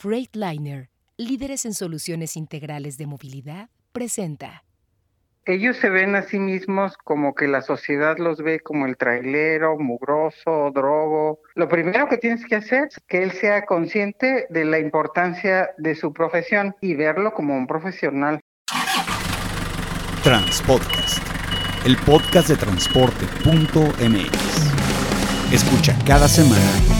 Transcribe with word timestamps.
Freightliner, 0.00 0.88
líderes 1.18 1.66
en 1.66 1.74
soluciones 1.74 2.34
integrales 2.38 2.96
de 2.96 3.04
movilidad, 3.04 3.68
presenta. 3.92 4.64
Ellos 5.44 5.76
se 5.76 5.90
ven 5.90 6.16
a 6.16 6.22
sí 6.22 6.38
mismos 6.38 6.96
como 7.04 7.34
que 7.34 7.46
la 7.46 7.60
sociedad 7.60 8.16
los 8.16 8.38
ve 8.38 8.60
como 8.60 8.86
el 8.86 8.96
trailero, 8.96 9.78
mugroso, 9.78 10.70
drogo. 10.74 11.40
Lo 11.54 11.68
primero 11.68 12.08
que 12.08 12.16
tienes 12.16 12.46
que 12.46 12.56
hacer 12.56 12.88
es 12.88 12.98
que 13.08 13.22
él 13.22 13.32
sea 13.32 13.66
consciente 13.66 14.46
de 14.48 14.64
la 14.64 14.78
importancia 14.78 15.68
de 15.76 15.94
su 15.94 16.14
profesión 16.14 16.74
y 16.80 16.94
verlo 16.94 17.34
como 17.34 17.54
un 17.54 17.66
profesional. 17.66 18.40
Transpodcast, 20.24 21.22
el 21.84 21.98
podcast 21.98 22.48
de 22.48 22.56
transporte.mx. 22.56 23.92
Escucha 25.52 25.94
cada 26.06 26.26
semana 26.26 26.99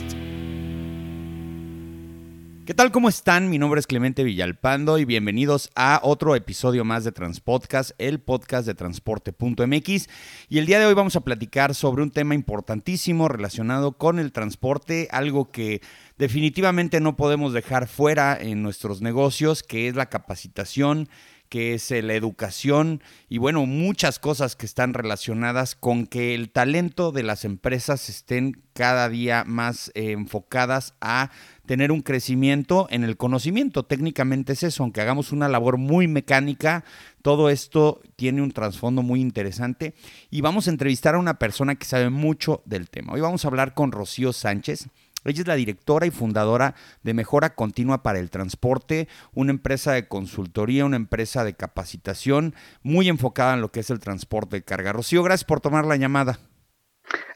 ¿Qué 2.63 2.75
tal? 2.75 2.91
¿Cómo 2.91 3.09
están? 3.09 3.49
Mi 3.49 3.57
nombre 3.57 3.79
es 3.79 3.87
Clemente 3.87 4.23
Villalpando 4.23 4.99
y 4.99 5.05
bienvenidos 5.05 5.71
a 5.75 5.99
otro 6.03 6.35
episodio 6.35 6.85
más 6.85 7.03
de 7.03 7.11
Transpodcast, 7.11 7.91
el 7.97 8.19
podcast 8.19 8.67
de 8.67 8.75
transporte.mx. 8.75 10.07
Y 10.47 10.59
el 10.59 10.67
día 10.67 10.79
de 10.79 10.85
hoy 10.85 10.93
vamos 10.93 11.15
a 11.15 11.21
platicar 11.21 11.73
sobre 11.73 12.03
un 12.03 12.11
tema 12.11 12.35
importantísimo 12.35 13.27
relacionado 13.27 13.93
con 13.93 14.19
el 14.19 14.31
transporte, 14.31 15.07
algo 15.11 15.49
que 15.49 15.81
definitivamente 16.19 17.01
no 17.01 17.17
podemos 17.17 17.51
dejar 17.51 17.87
fuera 17.87 18.37
en 18.39 18.61
nuestros 18.61 19.01
negocios, 19.01 19.63
que 19.63 19.87
es 19.87 19.95
la 19.95 20.09
capacitación 20.09 21.09
que 21.51 21.73
es 21.73 21.91
la 21.91 22.13
educación 22.13 23.03
y 23.27 23.37
bueno, 23.37 23.65
muchas 23.65 24.19
cosas 24.19 24.55
que 24.55 24.65
están 24.65 24.93
relacionadas 24.93 25.75
con 25.75 26.07
que 26.07 26.33
el 26.33 26.49
talento 26.49 27.11
de 27.11 27.23
las 27.23 27.43
empresas 27.43 28.07
estén 28.07 28.63
cada 28.71 29.09
día 29.09 29.43
más 29.45 29.91
eh, 29.93 30.11
enfocadas 30.11 30.93
a 31.01 31.29
tener 31.65 31.91
un 31.91 32.03
crecimiento 32.03 32.87
en 32.89 33.03
el 33.03 33.17
conocimiento. 33.17 33.83
Técnicamente 33.83 34.53
es 34.53 34.63
eso, 34.63 34.83
aunque 34.83 35.01
hagamos 35.01 35.33
una 35.33 35.49
labor 35.49 35.75
muy 35.75 36.07
mecánica, 36.07 36.85
todo 37.21 37.49
esto 37.49 38.01
tiene 38.15 38.41
un 38.41 38.51
trasfondo 38.51 39.01
muy 39.01 39.19
interesante 39.19 39.93
y 40.29 40.39
vamos 40.39 40.67
a 40.67 40.71
entrevistar 40.71 41.15
a 41.15 41.19
una 41.19 41.37
persona 41.37 41.75
que 41.75 41.83
sabe 41.83 42.09
mucho 42.09 42.61
del 42.63 42.89
tema. 42.89 43.11
Hoy 43.11 43.19
vamos 43.19 43.43
a 43.43 43.49
hablar 43.49 43.73
con 43.73 43.91
Rocío 43.91 44.31
Sánchez. 44.31 44.87
Ella 45.23 45.41
es 45.41 45.47
la 45.47 45.55
directora 45.55 46.05
y 46.05 46.11
fundadora 46.11 46.73
de 47.03 47.13
Mejora 47.13 47.53
Continua 47.53 48.01
para 48.01 48.19
el 48.19 48.29
Transporte, 48.29 49.07
una 49.33 49.51
empresa 49.51 49.91
de 49.93 50.07
consultoría, 50.07 50.85
una 50.85 50.95
empresa 50.95 51.43
de 51.43 51.53
capacitación 51.53 52.55
muy 52.81 53.07
enfocada 53.07 53.53
en 53.53 53.61
lo 53.61 53.71
que 53.71 53.81
es 53.81 53.89
el 53.89 53.99
transporte 53.99 54.57
de 54.57 54.63
carga. 54.63 54.93
Rocío, 54.93 55.23
gracias 55.23 55.45
por 55.45 55.61
tomar 55.61 55.85
la 55.85 55.95
llamada. 55.95 56.39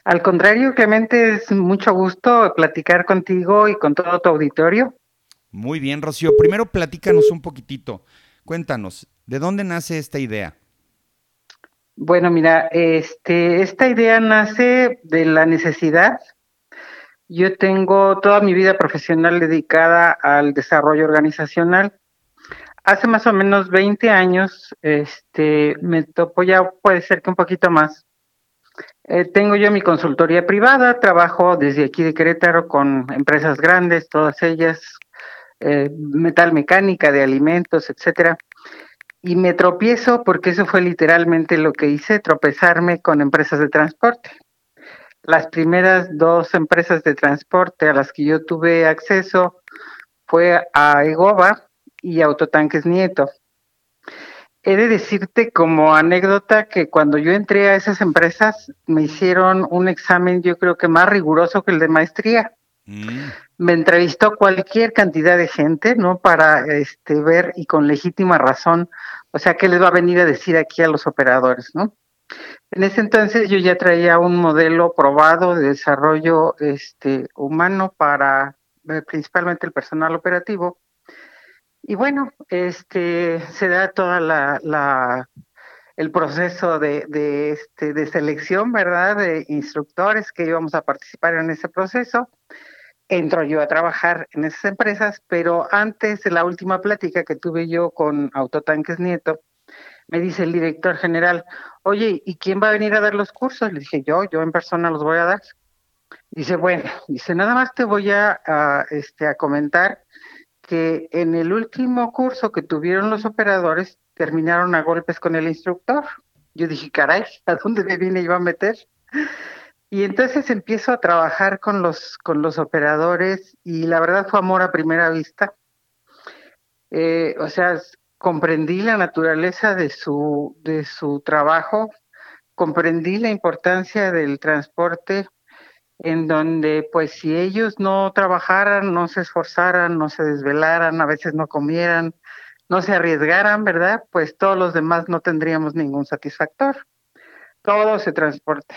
Al 0.04 0.22
contrario, 0.22 0.74
Clemente, 0.74 1.34
es 1.34 1.50
mucho 1.50 1.92
gusto 1.92 2.52
platicar 2.56 3.04
contigo 3.04 3.68
y 3.68 3.74
con 3.76 3.94
todo 3.94 4.20
tu 4.20 4.28
auditorio. 4.28 4.94
Muy 5.50 5.80
bien, 5.80 6.02
Rocío. 6.02 6.32
Primero 6.38 6.66
platícanos 6.66 7.30
un 7.30 7.42
poquitito. 7.42 8.04
Cuéntanos, 8.44 9.08
¿de 9.26 9.38
dónde 9.38 9.64
nace 9.64 9.98
esta 9.98 10.18
idea? 10.18 10.56
Bueno, 11.96 12.30
mira, 12.30 12.68
este, 12.70 13.62
esta 13.62 13.88
idea 13.88 14.20
nace 14.20 15.00
de 15.02 15.24
la 15.24 15.46
necesidad 15.46 16.18
yo 17.28 17.56
tengo 17.56 18.20
toda 18.20 18.40
mi 18.40 18.54
vida 18.54 18.78
profesional 18.78 19.40
dedicada 19.40 20.16
al 20.22 20.54
desarrollo 20.54 21.04
organizacional. 21.04 21.92
Hace 22.84 23.08
más 23.08 23.26
o 23.26 23.32
menos 23.32 23.68
20 23.68 24.10
años, 24.10 24.74
este, 24.80 25.74
me 25.82 26.04
topó 26.04 26.44
ya, 26.44 26.70
puede 26.82 27.00
ser 27.00 27.20
que 27.20 27.30
un 27.30 27.36
poquito 27.36 27.70
más. 27.70 28.04
Eh, 29.04 29.24
tengo 29.24 29.56
yo 29.56 29.70
mi 29.70 29.80
consultoría 29.80 30.46
privada, 30.46 31.00
trabajo 31.00 31.56
desde 31.56 31.84
aquí 31.84 32.02
de 32.02 32.14
Querétaro 32.14 32.68
con 32.68 33.06
empresas 33.12 33.58
grandes, 33.58 34.08
todas 34.08 34.40
ellas, 34.42 34.80
eh, 35.58 35.90
metal 35.98 36.52
mecánica, 36.52 37.10
de 37.10 37.22
alimentos, 37.22 37.90
etcétera. 37.90 38.36
Y 39.22 39.34
me 39.34 39.54
tropiezo 39.54 40.22
porque 40.22 40.50
eso 40.50 40.66
fue 40.66 40.82
literalmente 40.82 41.58
lo 41.58 41.72
que 41.72 41.88
hice, 41.88 42.20
tropezarme 42.20 43.00
con 43.00 43.20
empresas 43.20 43.58
de 43.58 43.68
transporte. 43.68 44.30
Las 45.26 45.48
primeras 45.48 46.16
dos 46.16 46.54
empresas 46.54 47.02
de 47.02 47.16
transporte 47.16 47.88
a 47.88 47.92
las 47.92 48.12
que 48.12 48.24
yo 48.24 48.44
tuve 48.44 48.86
acceso 48.86 49.60
fue 50.24 50.64
a 50.72 51.04
Egoba 51.04 51.66
y 52.00 52.20
Autotanques 52.20 52.86
Nieto. 52.86 53.28
He 54.62 54.76
de 54.76 54.86
decirte 54.86 55.50
como 55.50 55.96
anécdota 55.96 56.68
que 56.68 56.88
cuando 56.88 57.18
yo 57.18 57.32
entré 57.32 57.68
a 57.68 57.74
esas 57.74 58.00
empresas 58.00 58.72
me 58.86 59.02
hicieron 59.02 59.66
un 59.68 59.88
examen 59.88 60.42
yo 60.42 60.58
creo 60.58 60.76
que 60.76 60.86
más 60.86 61.08
riguroso 61.08 61.64
que 61.64 61.72
el 61.72 61.80
de 61.80 61.88
maestría. 61.88 62.52
Mm. 62.84 63.30
Me 63.58 63.72
entrevistó 63.72 64.36
cualquier 64.36 64.92
cantidad 64.92 65.36
de 65.36 65.48
gente, 65.48 65.96
¿no? 65.96 66.18
Para 66.18 66.66
este 66.66 67.20
ver 67.20 67.52
y 67.56 67.66
con 67.66 67.88
legítima 67.88 68.38
razón, 68.38 68.88
o 69.32 69.40
sea, 69.40 69.54
qué 69.54 69.68
les 69.68 69.82
va 69.82 69.88
a 69.88 69.92
venir 69.92 70.20
a 70.20 70.24
decir 70.24 70.56
aquí 70.56 70.82
a 70.82 70.88
los 70.88 71.08
operadores, 71.08 71.72
¿no? 71.74 71.96
En 72.70 72.82
ese 72.82 73.00
entonces 73.00 73.48
yo 73.48 73.58
ya 73.58 73.76
traía 73.76 74.18
un 74.18 74.36
modelo 74.36 74.92
probado 74.94 75.54
de 75.54 75.68
desarrollo 75.68 76.56
este, 76.58 77.28
humano 77.34 77.94
para 77.96 78.56
eh, 78.88 79.02
principalmente 79.02 79.66
el 79.66 79.72
personal 79.72 80.14
operativo. 80.14 80.78
Y 81.82 81.94
bueno, 81.94 82.32
este 82.48 83.40
se 83.52 83.68
da 83.68 83.92
toda 83.92 84.20
la, 84.20 85.28
el 85.96 86.10
proceso 86.10 86.78
de, 86.78 87.04
de, 87.08 87.52
este, 87.52 87.92
de 87.92 88.06
selección, 88.06 88.72
¿verdad? 88.72 89.16
De 89.16 89.44
instructores 89.48 90.32
que 90.32 90.44
íbamos 90.44 90.74
a 90.74 90.82
participar 90.82 91.34
en 91.34 91.50
ese 91.50 91.68
proceso. 91.68 92.28
Entro 93.08 93.44
yo 93.44 93.60
a 93.60 93.68
trabajar 93.68 94.26
en 94.32 94.44
esas 94.44 94.64
empresas, 94.64 95.22
pero 95.28 95.68
antes 95.70 96.22
de 96.22 96.32
la 96.32 96.44
última 96.44 96.80
plática 96.80 97.22
que 97.22 97.36
tuve 97.36 97.68
yo 97.68 97.92
con 97.92 98.30
Autotanques 98.34 98.98
Nieto, 98.98 99.40
me 100.08 100.20
dice 100.20 100.44
el 100.44 100.52
director 100.52 100.96
general, 100.96 101.44
oye, 101.82 102.22
¿y 102.24 102.36
quién 102.36 102.60
va 102.62 102.68
a 102.68 102.72
venir 102.72 102.94
a 102.94 103.00
dar 103.00 103.14
los 103.14 103.32
cursos? 103.32 103.72
Le 103.72 103.80
dije, 103.80 104.02
yo, 104.02 104.24
yo 104.24 104.42
en 104.42 104.52
persona 104.52 104.90
los 104.90 105.02
voy 105.02 105.18
a 105.18 105.24
dar. 105.24 105.42
Dice, 106.30 106.56
bueno, 106.56 106.84
dice, 107.08 107.34
nada 107.34 107.54
más 107.54 107.74
te 107.74 107.84
voy 107.84 108.10
a, 108.10 108.40
este, 108.90 109.26
a 109.26 109.34
comentar 109.34 110.02
que 110.60 111.08
en 111.12 111.34
el 111.34 111.52
último 111.52 112.12
curso 112.12 112.52
que 112.52 112.62
tuvieron 112.62 113.10
los 113.10 113.24
operadores 113.24 113.98
terminaron 114.14 114.74
a 114.74 114.82
golpes 114.82 115.20
con 115.20 115.36
el 115.36 115.48
instructor. 115.48 116.04
Yo 116.54 116.66
dije, 116.68 116.90
caray, 116.90 117.24
¿a 117.46 117.54
dónde 117.56 117.84
me 117.84 117.96
vine 117.96 118.22
yo 118.22 118.34
a 118.34 118.38
meter? 118.38 118.76
Y 119.90 120.04
entonces 120.04 120.50
empiezo 120.50 120.92
a 120.92 121.00
trabajar 121.00 121.60
con 121.60 121.82
los, 121.82 122.18
con 122.18 122.42
los 122.42 122.58
operadores 122.58 123.56
y 123.62 123.84
la 123.86 124.00
verdad 124.00 124.26
fue 124.28 124.40
amor 124.40 124.62
a 124.62 124.72
primera 124.72 125.10
vista. 125.10 125.54
Eh, 126.90 127.36
o 127.38 127.48
sea, 127.48 127.80
comprendí 128.26 128.82
la 128.82 128.96
naturaleza 128.96 129.76
de 129.76 129.88
su, 129.88 130.56
de 130.64 130.84
su 130.84 131.20
trabajo, 131.20 131.92
comprendí 132.56 133.18
la 133.18 133.30
importancia 133.30 134.10
del 134.10 134.40
transporte 134.40 135.28
en 136.00 136.26
donde 136.26 136.88
pues 136.92 137.12
si 137.12 137.36
ellos 137.36 137.78
no 137.78 138.10
trabajaran, 138.12 138.92
no 138.92 139.06
se 139.06 139.20
esforzaran, 139.20 139.96
no 139.96 140.08
se 140.08 140.24
desvelaran, 140.24 141.00
a 141.00 141.06
veces 141.06 141.34
no 141.34 141.46
comieran, 141.46 142.16
no 142.68 142.82
se 142.82 142.94
arriesgaran, 142.94 143.62
¿verdad? 143.62 144.02
Pues 144.10 144.36
todos 144.36 144.58
los 144.58 144.74
demás 144.74 145.04
no 145.08 145.20
tendríamos 145.20 145.76
ningún 145.76 146.04
satisfactor. 146.04 146.84
Todo 147.62 148.00
se 148.00 148.10
transporta. 148.10 148.74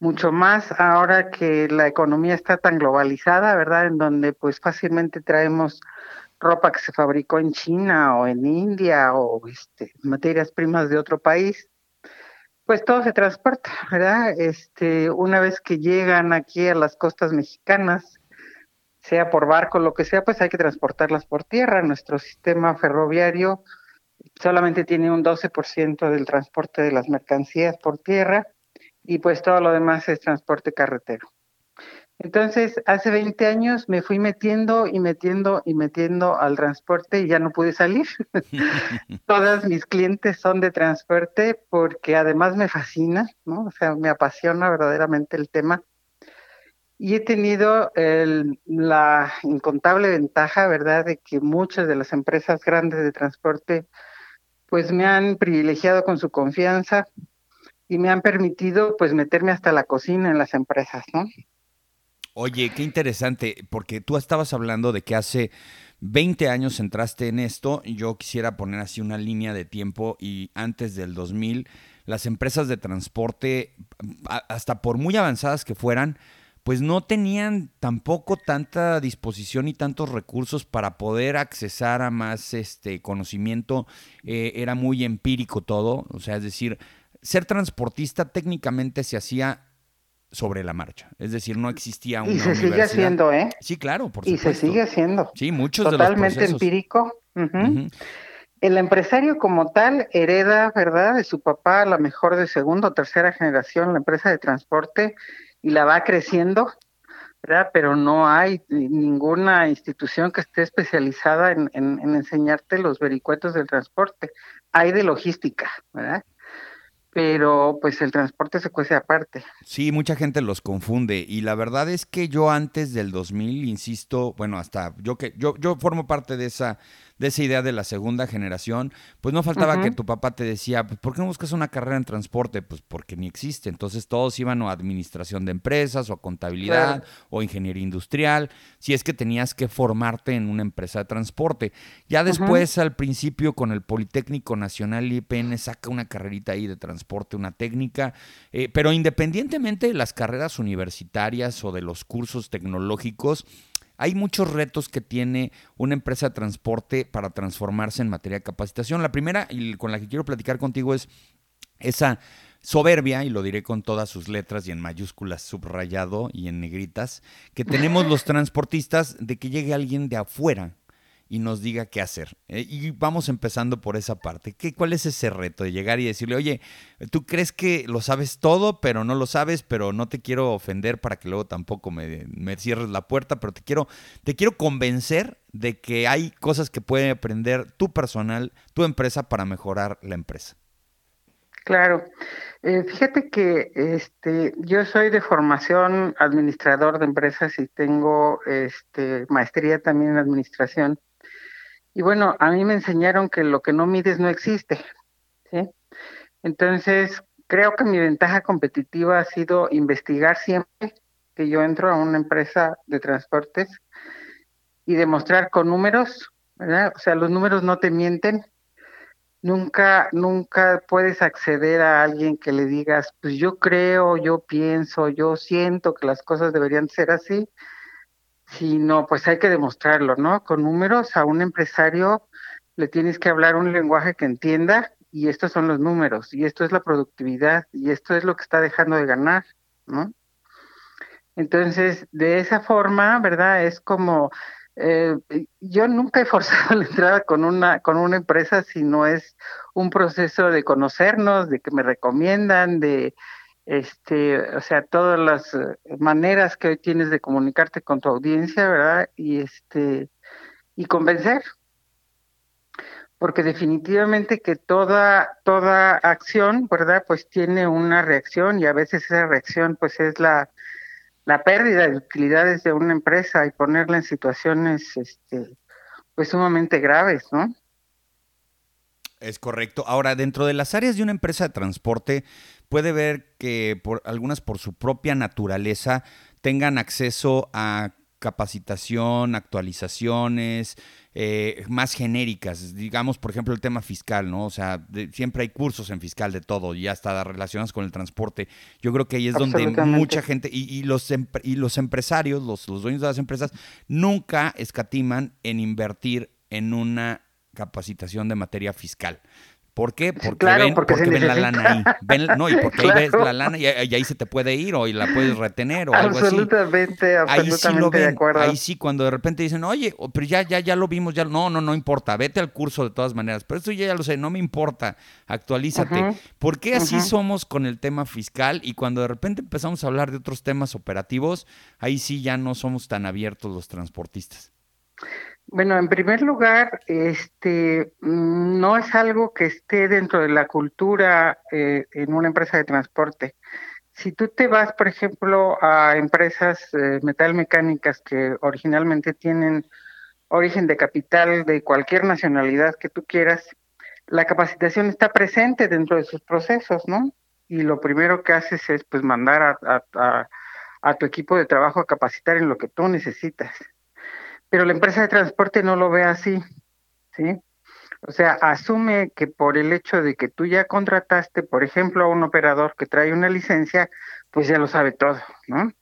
Mucho 0.00 0.32
más 0.32 0.72
ahora 0.80 1.30
que 1.30 1.68
la 1.68 1.86
economía 1.86 2.34
está 2.34 2.56
tan 2.56 2.78
globalizada, 2.80 3.54
¿verdad? 3.54 3.86
En 3.86 3.98
donde 3.98 4.32
pues 4.32 4.58
fácilmente 4.58 5.20
traemos 5.20 5.80
ropa 6.42 6.72
que 6.72 6.80
se 6.80 6.92
fabricó 6.92 7.38
en 7.38 7.52
China 7.52 8.18
o 8.18 8.26
en 8.26 8.44
India 8.44 9.14
o 9.14 9.46
este, 9.48 9.92
materias 10.02 10.50
primas 10.52 10.90
de 10.90 10.98
otro 10.98 11.18
país, 11.18 11.68
pues 12.66 12.84
todo 12.84 13.02
se 13.02 13.12
transporta, 13.12 13.70
¿verdad? 13.90 14.34
Este, 14.38 15.10
una 15.10 15.40
vez 15.40 15.60
que 15.60 15.78
llegan 15.78 16.32
aquí 16.32 16.68
a 16.68 16.74
las 16.74 16.96
costas 16.96 17.32
mexicanas, 17.32 18.18
sea 19.00 19.30
por 19.30 19.46
barco, 19.46 19.78
lo 19.78 19.94
que 19.94 20.04
sea, 20.04 20.22
pues 20.22 20.40
hay 20.40 20.48
que 20.48 20.58
transportarlas 20.58 21.26
por 21.26 21.44
tierra. 21.44 21.82
Nuestro 21.82 22.18
sistema 22.18 22.76
ferroviario 22.76 23.64
solamente 24.40 24.84
tiene 24.84 25.10
un 25.10 25.24
12% 25.24 26.10
del 26.10 26.24
transporte 26.24 26.82
de 26.82 26.92
las 26.92 27.08
mercancías 27.08 27.76
por 27.78 27.98
tierra 27.98 28.46
y 29.02 29.18
pues 29.18 29.42
todo 29.42 29.60
lo 29.60 29.72
demás 29.72 30.08
es 30.08 30.20
transporte 30.20 30.72
carretero. 30.72 31.31
Entonces, 32.18 32.80
hace 32.86 33.10
20 33.10 33.46
años 33.46 33.88
me 33.88 34.00
fui 34.00 34.18
metiendo 34.18 34.86
y 34.86 35.00
metiendo 35.00 35.62
y 35.64 35.74
metiendo 35.74 36.38
al 36.38 36.56
transporte 36.56 37.20
y 37.20 37.26
ya 37.26 37.38
no 37.38 37.50
pude 37.50 37.72
salir. 37.72 38.06
Todas 39.26 39.64
mis 39.64 39.86
clientes 39.86 40.38
son 40.38 40.60
de 40.60 40.70
transporte 40.70 41.60
porque 41.68 42.14
además 42.14 42.56
me 42.56 42.68
fascina, 42.68 43.28
¿no? 43.44 43.64
O 43.64 43.70
sea, 43.70 43.96
me 43.96 44.08
apasiona 44.08 44.70
verdaderamente 44.70 45.36
el 45.36 45.48
tema. 45.48 45.82
Y 46.98 47.16
he 47.16 47.20
tenido 47.20 47.90
la 47.96 49.32
incontable 49.42 50.08
ventaja, 50.08 50.68
¿verdad?, 50.68 51.04
de 51.04 51.16
que 51.16 51.40
muchas 51.40 51.88
de 51.88 51.96
las 51.96 52.12
empresas 52.12 52.60
grandes 52.64 53.02
de 53.02 53.10
transporte 53.10 53.86
pues 54.72 54.92
me 54.92 55.04
han 55.04 55.36
privilegiado 55.36 56.04
con 56.04 56.16
su 56.16 56.30
confianza 56.30 57.06
y 57.88 57.98
me 57.98 58.08
han 58.08 58.22
permitido 58.22 58.96
pues 58.96 59.12
meterme 59.12 59.50
hasta 59.50 59.72
la 59.72 59.84
cocina 59.84 60.30
en 60.30 60.38
las 60.38 60.54
empresas, 60.54 61.04
¿no? 61.12 61.26
Oye, 62.34 62.70
qué 62.70 62.82
interesante, 62.82 63.66
porque 63.68 64.00
tú 64.00 64.16
estabas 64.16 64.54
hablando 64.54 64.92
de 64.92 65.02
que 65.02 65.14
hace 65.14 65.50
20 66.00 66.48
años 66.48 66.80
entraste 66.80 67.28
en 67.28 67.38
esto, 67.38 67.82
yo 67.84 68.16
quisiera 68.16 68.56
poner 68.56 68.80
así 68.80 69.02
una 69.02 69.18
línea 69.18 69.52
de 69.52 69.66
tiempo 69.66 70.16
y 70.18 70.50
antes 70.54 70.94
del 70.94 71.12
2000 71.14 71.68
las 72.06 72.24
empresas 72.24 72.68
de 72.68 72.78
transporte, 72.78 73.74
hasta 74.48 74.80
por 74.80 74.96
muy 74.96 75.14
avanzadas 75.14 75.66
que 75.66 75.74
fueran, 75.74 76.18
pues 76.62 76.80
no 76.80 77.02
tenían 77.02 77.70
tampoco 77.80 78.38
tanta 78.38 78.98
disposición 79.00 79.68
y 79.68 79.74
tantos 79.74 80.08
recursos 80.08 80.64
para 80.64 80.96
poder 80.96 81.36
accesar 81.36 82.00
a 82.00 82.10
más 82.10 82.54
este 82.54 83.02
conocimiento. 83.02 83.86
Eh, 84.24 84.52
era 84.56 84.74
muy 84.74 85.04
empírico 85.04 85.60
todo, 85.60 86.06
o 86.08 86.18
sea, 86.18 86.36
es 86.36 86.42
decir, 86.42 86.78
ser 87.20 87.44
transportista 87.44 88.32
técnicamente 88.32 89.04
se 89.04 89.16
hacía 89.16 89.66
sobre 90.32 90.64
la 90.64 90.72
marcha. 90.72 91.10
Es 91.18 91.30
decir, 91.30 91.56
no 91.58 91.68
existía 91.68 92.22
una 92.22 92.32
Y 92.32 92.38
se 92.40 92.54
sigue 92.56 92.82
haciendo, 92.82 93.32
¿eh? 93.32 93.50
Sí, 93.60 93.76
claro, 93.76 94.08
por 94.08 94.24
supuesto. 94.24 94.50
Y 94.50 94.54
se 94.54 94.60
sigue 94.60 94.82
haciendo. 94.82 95.30
Sí, 95.34 95.52
muchos 95.52 95.88
Totalmente 95.88 96.40
de 96.40 96.46
los 96.46 96.52
empírico. 96.52 97.20
El 98.60 98.78
empresario 98.78 99.38
como 99.38 99.72
tal 99.72 100.08
hereda, 100.12 100.72
¿verdad?, 100.74 101.16
de 101.16 101.24
su 101.24 101.40
papá, 101.40 101.82
a 101.82 101.86
la 101.86 101.98
mejor 101.98 102.36
de 102.36 102.46
segunda 102.46 102.88
o 102.88 102.92
tercera 102.92 103.32
generación, 103.32 103.92
la 103.92 103.98
empresa 103.98 104.30
de 104.30 104.38
transporte, 104.38 105.16
y 105.60 105.70
la 105.70 105.84
va 105.84 106.04
creciendo, 106.04 106.72
¿verdad? 107.42 107.70
Pero 107.74 107.96
no 107.96 108.28
hay 108.28 108.62
ninguna 108.68 109.68
institución 109.68 110.30
que 110.30 110.42
esté 110.42 110.62
especializada 110.62 111.50
en, 111.50 111.70
en 111.72 112.14
enseñarte 112.14 112.78
los 112.78 113.00
vericuetos 113.00 113.52
del 113.54 113.66
transporte. 113.66 114.30
Hay 114.70 114.92
de 114.92 115.02
logística, 115.02 115.70
¿verdad? 115.92 116.22
Pero 117.12 117.78
pues 117.80 118.00
el 118.00 118.10
transporte 118.10 118.58
se 118.58 118.70
cuece 118.70 118.94
aparte. 118.94 119.44
Sí, 119.64 119.92
mucha 119.92 120.16
gente 120.16 120.40
los 120.40 120.60
confunde 120.60 121.24
y 121.28 121.42
la 121.42 121.54
verdad 121.54 121.90
es 121.90 122.06
que 122.06 122.28
yo 122.28 122.50
antes 122.50 122.94
del 122.94 123.10
2000, 123.10 123.68
insisto, 123.68 124.34
bueno, 124.36 124.58
hasta 124.58 124.94
yo 124.98 125.16
que 125.16 125.34
yo 125.36 125.54
yo 125.58 125.76
formo 125.76 126.06
parte 126.06 126.36
de 126.36 126.46
esa 126.46 126.78
de 127.22 127.28
esa 127.28 127.44
idea 127.44 127.62
de 127.62 127.70
la 127.70 127.84
segunda 127.84 128.26
generación, 128.26 128.92
pues 129.20 129.32
no 129.32 129.44
faltaba 129.44 129.80
que 129.80 129.92
tu 129.92 130.04
papá 130.04 130.32
te 130.32 130.42
decía, 130.42 130.84
pues, 130.88 130.98
¿por 130.98 131.14
qué 131.14 131.20
no 131.20 131.28
buscas 131.28 131.52
una 131.52 131.68
carrera 131.68 131.96
en 131.96 132.04
transporte? 132.04 132.62
Pues 132.62 132.82
porque 132.82 133.16
ni 133.16 133.28
existe. 133.28 133.68
Entonces 133.68 134.08
todos 134.08 134.40
iban 134.40 134.60
a 134.60 134.72
administración 134.72 135.44
de 135.44 135.52
empresas 135.52 136.10
o 136.10 136.14
a 136.14 136.20
contabilidad 136.20 137.04
o 137.30 137.40
ingeniería 137.40 137.84
industrial, 137.84 138.50
si 138.80 138.92
es 138.92 139.04
que 139.04 139.14
tenías 139.14 139.54
que 139.54 139.68
formarte 139.68 140.34
en 140.34 140.48
una 140.48 140.62
empresa 140.62 140.98
de 140.98 141.04
transporte. 141.04 141.72
Ya 142.08 142.24
después, 142.24 142.76
al 142.76 142.96
principio, 142.96 143.52
con 143.52 143.70
el 143.70 143.82
Politécnico 143.82 144.56
Nacional 144.56 145.12
IPN 145.12 145.56
saca 145.58 145.90
una 145.90 146.08
carrerita 146.08 146.52
ahí 146.52 146.66
de 146.66 146.76
transporte, 146.76 147.36
una 147.36 147.52
técnica, 147.52 148.14
eh, 148.50 148.68
pero 148.68 148.92
independientemente 148.92 149.86
de 149.86 149.94
las 149.94 150.12
carreras 150.12 150.58
universitarias 150.58 151.62
o 151.62 151.70
de 151.70 151.82
los 151.82 152.04
cursos 152.04 152.50
tecnológicos, 152.50 153.46
hay 153.96 154.14
muchos 154.14 154.50
retos 154.50 154.88
que 154.88 155.00
tiene 155.00 155.52
una 155.76 155.94
empresa 155.94 156.28
de 156.28 156.34
transporte 156.34 157.04
para 157.04 157.30
transformarse 157.30 158.02
en 158.02 158.08
materia 158.08 158.38
de 158.38 158.44
capacitación. 158.44 159.02
La 159.02 159.12
primera, 159.12 159.46
y 159.50 159.74
con 159.74 159.92
la 159.92 160.00
que 160.00 160.08
quiero 160.08 160.24
platicar 160.24 160.58
contigo, 160.58 160.94
es 160.94 161.08
esa 161.78 162.18
soberbia, 162.60 163.24
y 163.24 163.30
lo 163.30 163.42
diré 163.42 163.62
con 163.62 163.82
todas 163.82 164.08
sus 164.08 164.28
letras 164.28 164.66
y 164.66 164.70
en 164.70 164.80
mayúsculas 164.80 165.42
subrayado 165.42 166.30
y 166.32 166.48
en 166.48 166.60
negritas, 166.60 167.22
que 167.54 167.64
tenemos 167.64 168.06
los 168.06 168.24
transportistas 168.24 169.16
de 169.18 169.36
que 169.36 169.50
llegue 169.50 169.74
alguien 169.74 170.08
de 170.08 170.16
afuera 170.16 170.76
y 171.32 171.38
nos 171.38 171.62
diga 171.62 171.86
qué 171.86 172.02
hacer. 172.02 172.36
Eh, 172.48 172.66
y 172.68 172.90
vamos 172.90 173.30
empezando 173.30 173.80
por 173.80 173.96
esa 173.96 174.16
parte. 174.16 174.52
¿Qué, 174.52 174.74
¿Cuál 174.74 174.92
es 174.92 175.06
ese 175.06 175.30
reto 175.30 175.64
de 175.64 175.72
llegar 175.72 175.98
y 175.98 176.04
decirle, 176.04 176.36
oye, 176.36 176.60
tú 177.10 177.24
crees 177.24 177.52
que 177.52 177.86
lo 177.88 178.02
sabes 178.02 178.38
todo, 178.38 178.82
pero 178.82 179.02
no 179.02 179.14
lo 179.14 179.24
sabes, 179.24 179.62
pero 179.62 179.94
no 179.94 180.10
te 180.10 180.20
quiero 180.20 180.52
ofender 180.52 181.00
para 181.00 181.16
que 181.16 181.30
luego 181.30 181.46
tampoco 181.46 181.90
me, 181.90 182.26
me 182.28 182.56
cierres 182.56 182.90
la 182.90 183.08
puerta, 183.08 183.40
pero 183.40 183.54
te 183.54 183.62
quiero, 183.62 183.88
te 184.24 184.36
quiero 184.36 184.58
convencer 184.58 185.40
de 185.52 185.80
que 185.80 186.06
hay 186.06 186.32
cosas 186.32 186.68
que 186.68 186.82
puede 186.82 187.08
aprender 187.08 187.72
tu 187.72 187.94
personal, 187.94 188.52
tu 188.74 188.84
empresa 188.84 189.30
para 189.30 189.46
mejorar 189.46 189.98
la 190.02 190.16
empresa? 190.16 190.56
Claro. 191.64 192.04
Eh, 192.62 192.84
fíjate 192.84 193.30
que 193.30 193.72
este, 193.74 194.52
yo 194.58 194.84
soy 194.84 195.08
de 195.08 195.20
formación 195.20 196.14
administrador 196.18 196.98
de 196.98 197.06
empresas 197.06 197.58
y 197.58 197.68
tengo 197.68 198.40
este, 198.44 199.24
maestría 199.30 199.80
también 199.80 200.12
en 200.12 200.18
administración. 200.18 200.98
Y 201.94 202.02
bueno, 202.02 202.36
a 202.38 202.50
mí 202.50 202.64
me 202.64 202.74
enseñaron 202.74 203.28
que 203.28 203.44
lo 203.44 203.60
que 203.60 203.72
no 203.72 203.86
mides 203.86 204.18
no 204.18 204.28
existe. 204.28 204.82
¿sí? 205.50 205.68
Entonces, 206.42 207.22
creo 207.46 207.76
que 207.76 207.84
mi 207.84 207.98
ventaja 207.98 208.40
competitiva 208.40 209.18
ha 209.18 209.24
sido 209.24 209.68
investigar 209.70 210.36
siempre 210.36 210.94
que 211.34 211.48
yo 211.48 211.62
entro 211.62 211.90
a 211.90 211.96
una 211.96 212.16
empresa 212.16 212.78
de 212.86 213.00
transportes 213.00 213.68
y 214.86 214.94
demostrar 214.94 215.50
con 215.50 215.68
números, 215.68 216.30
¿verdad? 216.56 216.92
O 216.94 216.98
sea, 216.98 217.14
los 217.14 217.30
números 217.30 217.62
no 217.62 217.78
te 217.78 217.90
mienten. 217.90 218.44
Nunca, 219.42 220.08
nunca 220.12 220.82
puedes 220.86 221.20
acceder 221.20 221.80
a 221.80 222.02
alguien 222.02 222.36
que 222.36 222.52
le 222.52 222.66
digas, 222.66 223.12
pues 223.20 223.34
yo 223.34 223.58
creo, 223.58 224.16
yo 224.16 224.40
pienso, 224.40 225.08
yo 225.08 225.36
siento 225.36 225.94
que 225.94 226.06
las 226.06 226.22
cosas 226.22 226.52
deberían 226.52 226.88
ser 226.88 227.10
así 227.10 227.48
no, 228.60 229.06
pues 229.06 229.26
hay 229.28 229.38
que 229.38 229.48
demostrarlo, 229.48 230.16
¿no? 230.16 230.44
Con 230.44 230.62
números 230.62 231.16
a 231.16 231.24
un 231.24 231.42
empresario 231.42 232.28
le 232.76 232.88
tienes 232.88 233.18
que 233.18 233.28
hablar 233.28 233.56
un 233.56 233.72
lenguaje 233.72 234.14
que 234.14 234.24
entienda 234.24 234.92
y 235.10 235.28
estos 235.28 235.52
son 235.52 235.68
los 235.68 235.78
números 235.78 236.32
y 236.32 236.44
esto 236.44 236.64
es 236.64 236.72
la 236.72 236.80
productividad 236.80 237.66
y 237.72 237.90
esto 237.90 238.14
es 238.14 238.24
lo 238.24 238.36
que 238.36 238.42
está 238.42 238.60
dejando 238.60 238.96
de 238.96 239.06
ganar, 239.06 239.44
¿no? 239.86 240.12
Entonces, 241.36 242.06
de 242.12 242.38
esa 242.38 242.60
forma, 242.60 243.18
¿verdad? 243.20 243.64
Es 243.64 243.80
como, 243.80 244.30
eh, 244.76 245.16
yo 245.60 245.88
nunca 245.88 246.20
he 246.20 246.24
forzado 246.26 246.80
la 246.80 246.86
entrada 246.86 247.20
con 247.22 247.44
una, 247.44 247.80
con 247.80 247.96
una 247.96 248.16
empresa 248.16 248.62
si 248.62 248.82
no 248.82 249.06
es 249.06 249.36
un 249.74 249.90
proceso 249.90 250.50
de 250.50 250.64
conocernos, 250.64 251.48
de 251.48 251.60
que 251.60 251.70
me 251.70 251.82
recomiendan, 251.82 252.80
de, 252.80 253.14
este, 253.66 254.40
o 254.56 254.60
sea, 254.60 254.82
todas 254.82 255.18
las 255.18 255.54
eh, 255.54 255.76
maneras 255.98 256.56
que 256.56 256.68
hoy 256.68 256.76
tienes 256.76 257.10
de 257.10 257.20
comunicarte 257.20 257.82
con 257.82 258.00
tu 258.00 258.08
audiencia, 258.08 258.68
¿verdad? 258.68 259.10
Y 259.16 259.40
este, 259.40 260.08
y 260.76 260.86
convencer. 260.86 261.42
Porque 263.18 263.44
definitivamente 263.44 264.40
que 264.40 264.56
toda, 264.56 265.38
toda 265.44 265.92
acción, 265.98 266.66
¿verdad? 266.68 267.04
Pues 267.06 267.28
tiene 267.28 267.68
una 267.68 268.02
reacción 268.02 268.58
y 268.58 268.66
a 268.66 268.72
veces 268.72 269.04
esa 269.04 269.26
reacción 269.26 269.76
pues 269.76 270.00
es 270.00 270.18
la, 270.18 270.50
la 271.24 271.44
pérdida 271.44 271.88
de 271.88 271.98
utilidades 271.98 272.64
de 272.64 272.72
una 272.72 272.92
empresa 272.92 273.46
y 273.46 273.52
ponerla 273.52 273.98
en 273.98 274.02
situaciones, 274.02 274.96
este, 274.96 275.56
pues 276.16 276.30
sumamente 276.30 276.80
graves, 276.80 277.28
¿no? 277.30 277.54
Es 279.22 279.38
correcto. 279.38 279.84
Ahora, 279.86 280.14
dentro 280.16 280.46
de 280.46 280.52
las 280.52 280.74
áreas 280.74 280.96
de 280.96 281.02
una 281.02 281.12
empresa 281.12 281.48
de 281.48 281.54
transporte, 281.54 282.24
puede 282.68 282.92
ver 282.92 283.34
que 283.38 283.80
por, 283.82 284.02
algunas 284.04 284.40
por 284.40 284.58
su 284.58 284.72
propia 284.72 285.14
naturaleza 285.14 286.04
tengan 286.40 286.78
acceso 286.78 287.50
a 287.52 287.94
capacitación, 288.22 289.34
actualizaciones 289.34 290.76
eh, 291.12 291.64
más 291.68 291.92
genéricas. 291.92 292.74
Digamos, 292.74 293.18
por 293.18 293.32
ejemplo, 293.32 293.52
el 293.52 293.60
tema 293.60 293.82
fiscal, 293.82 294.30
¿no? 294.30 294.46
O 294.46 294.50
sea, 294.50 294.86
siempre 295.12 295.42
hay 295.42 295.48
cursos 295.48 295.90
en 295.90 296.00
fiscal 296.00 296.32
de 296.32 296.40
todo, 296.40 296.74
y 296.74 296.86
hasta 296.86 297.24
relacionados 297.24 297.72
con 297.72 297.84
el 297.84 297.90
transporte. 297.90 298.48
Yo 298.80 298.92
creo 298.92 299.08
que 299.08 299.16
ahí 299.16 299.28
es 299.28 299.34
donde 299.34 299.66
mucha 299.84 300.22
gente, 300.22 300.48
y, 300.50 300.84
los, 300.84 301.12
y 301.42 301.56
los 301.56 301.76
empresarios, 301.78 302.42
los, 302.44 302.68
los 302.68 302.82
dueños 302.82 303.00
de 303.00 303.08
las 303.08 303.18
empresas, 303.18 303.50
nunca 303.88 304.54
escatiman 304.56 305.34
en 305.42 305.58
invertir 305.58 306.30
en 306.48 306.74
una 306.74 307.21
capacitación 307.54 308.28
de 308.28 308.34
materia 308.34 308.72
fiscal. 308.72 309.20
¿Por 309.74 309.94
qué? 309.94 310.12
Porque 310.12 310.44
ven, 310.58 310.74
porque, 310.74 310.94
ven 310.94 311.26
la 311.26 311.34
lana 311.34 311.70
ahí. 311.70 311.84
Ven, 312.02 312.26
no, 312.36 312.48
y 312.48 312.56
porque 312.56 312.82
ahí 312.82 312.90
ves 312.94 313.12
la 313.12 313.32
lana 313.32 313.56
y, 313.56 313.66
ahí 313.66 314.04
se 314.04 314.14
te 314.14 314.26
puede 314.26 314.54
ir 314.54 314.74
o 314.74 314.86
y 314.86 314.92
la 314.92 315.06
puedes 315.14 315.36
retener 315.36 315.88
o 315.88 315.94
algo 315.94 316.18
así. 316.18 316.26
Absolutamente, 316.26 317.16
absolutamente 317.16 317.98
de 317.98 318.06
acuerdo. 318.08 318.40
Ahí 318.40 318.56
sí, 318.56 318.76
cuando 318.76 319.04
de 319.04 319.10
repente 319.10 319.42
dicen, 319.42 319.64
oye, 319.64 319.94
pero 320.12 320.26
ya, 320.26 320.42
ya, 320.42 320.60
ya 320.60 320.76
lo 320.76 320.88
vimos, 320.88 321.14
ya, 321.14 321.24
no, 321.24 321.48
no, 321.48 321.60
no 321.60 321.74
importa, 321.74 322.16
vete 322.16 322.40
al 322.40 322.52
curso 322.52 322.84
de 322.84 322.90
todas 322.90 323.14
maneras. 323.14 323.44
Pero 323.44 323.58
esto 323.58 323.72
ya, 323.72 323.86
ya 323.86 323.94
lo 323.94 324.02
sé, 324.02 324.16
no 324.16 324.28
me 324.28 324.38
importa, 324.38 324.96
actualízate. 325.26 326.16
¿Por 326.38 326.60
qué 326.60 326.76
así 326.76 327.00
somos 327.00 327.46
con 327.46 327.64
el 327.64 327.80
tema 327.80 328.04
fiscal? 328.04 328.60
Y 328.62 328.74
cuando 328.74 329.00
de 329.00 329.08
repente 329.08 329.40
empezamos 329.40 329.84
a 329.84 329.86
hablar 329.86 330.10
de 330.10 330.18
otros 330.18 330.42
temas 330.42 330.74
operativos, 330.74 331.46
ahí 331.78 331.98
sí 331.98 332.20
ya 332.22 332.36
no 332.36 332.54
somos 332.54 332.88
tan 332.88 333.06
abiertos 333.06 333.52
los 333.52 333.68
transportistas. 333.68 334.52
Bueno, 335.54 335.76
en 335.76 335.88
primer 335.88 336.22
lugar, 336.22 336.80
este 336.86 337.92
no 338.00 338.78
es 338.78 338.94
algo 338.94 339.34
que 339.34 339.44
esté 339.44 339.86
dentro 339.86 340.20
de 340.20 340.30
la 340.30 340.46
cultura 340.46 341.40
eh, 341.52 341.84
en 341.92 342.14
una 342.14 342.28
empresa 342.28 342.56
de 342.56 342.64
transporte. 342.64 343.36
Si 343.92 344.12
tú 344.12 344.28
te 344.28 344.46
vas, 344.46 344.72
por 344.72 344.88
ejemplo, 344.88 345.62
a 345.62 345.98
empresas 345.98 346.72
eh, 346.72 347.00
metalmecánicas 347.02 348.00
que 348.00 348.34
originalmente 348.40 349.12
tienen 349.12 349.68
origen 350.28 350.66
de 350.66 350.78
capital 350.78 351.44
de 351.44 351.62
cualquier 351.62 352.04
nacionalidad 352.04 352.76
que 352.76 352.88
tú 352.88 353.04
quieras, 353.04 353.46
la 354.06 354.24
capacitación 354.24 354.86
está 354.86 355.10
presente 355.12 355.68
dentro 355.68 355.98
de 355.98 356.04
sus 356.04 356.22
procesos, 356.22 356.88
¿no? 356.88 357.12
Y 357.46 357.60
lo 357.60 357.78
primero 357.78 358.22
que 358.22 358.32
haces 358.32 358.70
es 358.70 358.84
pues 358.84 359.02
mandar 359.02 359.58
a, 359.62 360.28
a 360.80 360.94
tu 360.94 361.04
equipo 361.04 361.36
de 361.36 361.44
trabajo 361.44 361.78
a 361.80 361.86
capacitar 361.86 362.38
en 362.38 362.48
lo 362.48 362.56
que 362.56 362.68
tú 362.68 362.88
necesitas. 362.88 363.54
Pero 364.52 364.66
la 364.66 364.74
empresa 364.74 365.00
de 365.00 365.08
transporte 365.08 365.62
no 365.62 365.76
lo 365.76 365.88
ve 365.88 366.02
así, 366.02 366.38
¿sí? 367.16 367.40
O 368.02 368.12
sea, 368.12 368.32
asume 368.32 369.10
que 369.16 369.26
por 369.26 369.56
el 369.56 369.72
hecho 369.72 370.02
de 370.02 370.14
que 370.14 370.28
tú 370.28 370.44
ya 370.44 370.66
contrataste, 370.66 371.42
por 371.42 371.64
ejemplo, 371.64 372.04
a 372.04 372.08
un 372.08 372.22
operador 372.22 372.74
que 372.76 372.84
trae 372.84 373.14
una 373.14 373.30
licencia, 373.30 373.88
pues 374.30 374.48
ya 374.48 374.58
lo 374.58 374.66
sabe 374.66 374.92
todo, 374.92 375.18
¿no? 375.48 375.72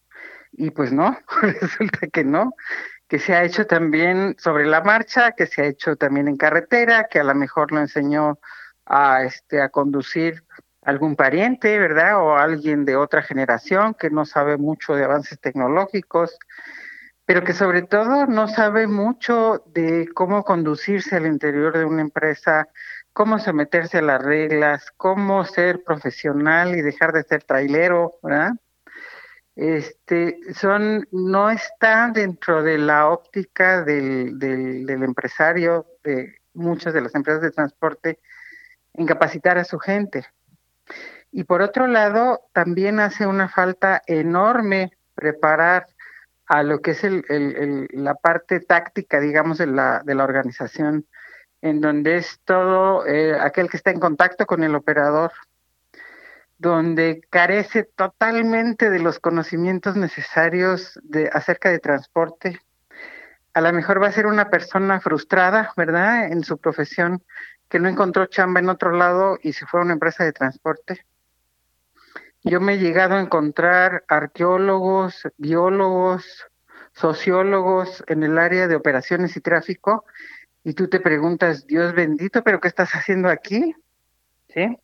Y 0.52 0.70
pues 0.70 0.92
no, 0.92 1.18
resulta 1.42 2.06
que 2.12 2.22
no, 2.22 2.54
que 3.08 3.18
se 3.18 3.34
ha 3.34 3.42
hecho 3.42 3.66
también 3.66 4.36
sobre 4.38 4.66
la 4.66 4.82
marcha, 4.82 5.32
que 5.32 5.48
se 5.48 5.62
ha 5.62 5.66
hecho 5.66 5.96
también 5.96 6.28
en 6.28 6.36
carretera, 6.36 7.08
que 7.10 7.18
a 7.18 7.24
lo 7.24 7.34
mejor 7.34 7.72
lo 7.72 7.80
enseñó 7.80 8.38
a 8.86 9.24
este 9.24 9.62
a 9.62 9.70
conducir 9.70 10.44
algún 10.82 11.16
pariente, 11.16 11.76
¿verdad? 11.76 12.22
O 12.22 12.36
alguien 12.36 12.84
de 12.84 12.94
otra 12.94 13.22
generación 13.22 13.94
que 13.94 14.10
no 14.10 14.24
sabe 14.24 14.58
mucho 14.58 14.94
de 14.94 15.02
avances 15.02 15.40
tecnológicos 15.40 16.38
pero 17.30 17.44
que 17.44 17.52
sobre 17.52 17.82
todo 17.82 18.26
no 18.26 18.48
sabe 18.48 18.88
mucho 18.88 19.62
de 19.66 20.08
cómo 20.14 20.42
conducirse 20.42 21.14
al 21.14 21.26
interior 21.26 21.78
de 21.78 21.84
una 21.84 22.00
empresa, 22.00 22.66
cómo 23.12 23.38
someterse 23.38 23.98
a 23.98 24.02
las 24.02 24.20
reglas, 24.20 24.90
cómo 24.96 25.44
ser 25.44 25.84
profesional 25.84 26.74
y 26.74 26.82
dejar 26.82 27.12
de 27.12 27.22
ser 27.22 27.44
trailero, 27.44 28.18
¿verdad? 28.20 28.54
Este, 29.54 30.40
son, 30.54 31.06
no 31.12 31.50
está 31.50 32.10
dentro 32.12 32.64
de 32.64 32.78
la 32.78 33.06
óptica 33.06 33.84
del, 33.84 34.36
del, 34.40 34.84
del 34.84 35.04
empresario, 35.04 35.86
de 36.02 36.34
muchas 36.52 36.92
de 36.92 37.00
las 37.00 37.14
empresas 37.14 37.42
de 37.42 37.52
transporte, 37.52 38.18
en 38.94 39.06
capacitar 39.06 39.56
a 39.56 39.62
su 39.62 39.78
gente. 39.78 40.26
Y 41.30 41.44
por 41.44 41.62
otro 41.62 41.86
lado, 41.86 42.40
también 42.52 42.98
hace 42.98 43.24
una 43.24 43.48
falta 43.48 44.02
enorme 44.08 44.90
preparar 45.14 45.86
a 46.50 46.64
lo 46.64 46.80
que 46.80 46.90
es 46.90 47.04
el, 47.04 47.86
la 47.92 48.16
parte 48.16 48.58
táctica, 48.58 49.20
digamos, 49.20 49.58
de 49.58 49.68
la, 49.68 50.02
de 50.04 50.16
la 50.16 50.24
organización, 50.24 51.06
en 51.62 51.80
donde 51.80 52.16
es 52.16 52.40
todo 52.44 53.06
eh, 53.06 53.38
aquel 53.38 53.70
que 53.70 53.76
está 53.76 53.92
en 53.92 54.00
contacto 54.00 54.46
con 54.46 54.64
el 54.64 54.74
operador, 54.74 55.30
donde 56.58 57.20
carece 57.30 57.84
totalmente 57.84 58.90
de 58.90 58.98
los 58.98 59.20
conocimientos 59.20 59.94
necesarios 59.94 60.98
de, 61.04 61.30
acerca 61.32 61.70
de 61.70 61.78
transporte. 61.78 62.60
A 63.54 63.60
lo 63.60 63.72
mejor 63.72 64.02
va 64.02 64.08
a 64.08 64.12
ser 64.12 64.26
una 64.26 64.50
persona 64.50 64.98
frustrada, 64.98 65.72
¿verdad?, 65.76 66.32
en 66.32 66.42
su 66.42 66.58
profesión, 66.58 67.22
que 67.68 67.78
no 67.78 67.88
encontró 67.88 68.26
chamba 68.26 68.58
en 68.58 68.70
otro 68.70 68.90
lado 68.90 69.38
y 69.40 69.52
se 69.52 69.66
fue 69.66 69.78
a 69.78 69.84
una 69.84 69.92
empresa 69.92 70.24
de 70.24 70.32
transporte 70.32 71.06
yo 72.42 72.60
me 72.60 72.74
he 72.74 72.78
llegado 72.78 73.14
a 73.14 73.20
encontrar 73.20 74.04
arqueólogos, 74.08 75.22
biólogos, 75.36 76.46
sociólogos 76.92 78.02
en 78.06 78.22
el 78.22 78.38
área 78.38 78.68
de 78.68 78.76
operaciones 78.76 79.36
y 79.36 79.40
tráfico 79.40 80.04
y 80.64 80.74
tú 80.74 80.88
te 80.88 81.00
preguntas, 81.00 81.66
Dios 81.66 81.94
bendito, 81.94 82.42
pero 82.42 82.60
¿qué 82.60 82.68
estás 82.68 82.90
haciendo 82.92 83.28
aquí? 83.28 83.74
¿Sí? 84.48 84.76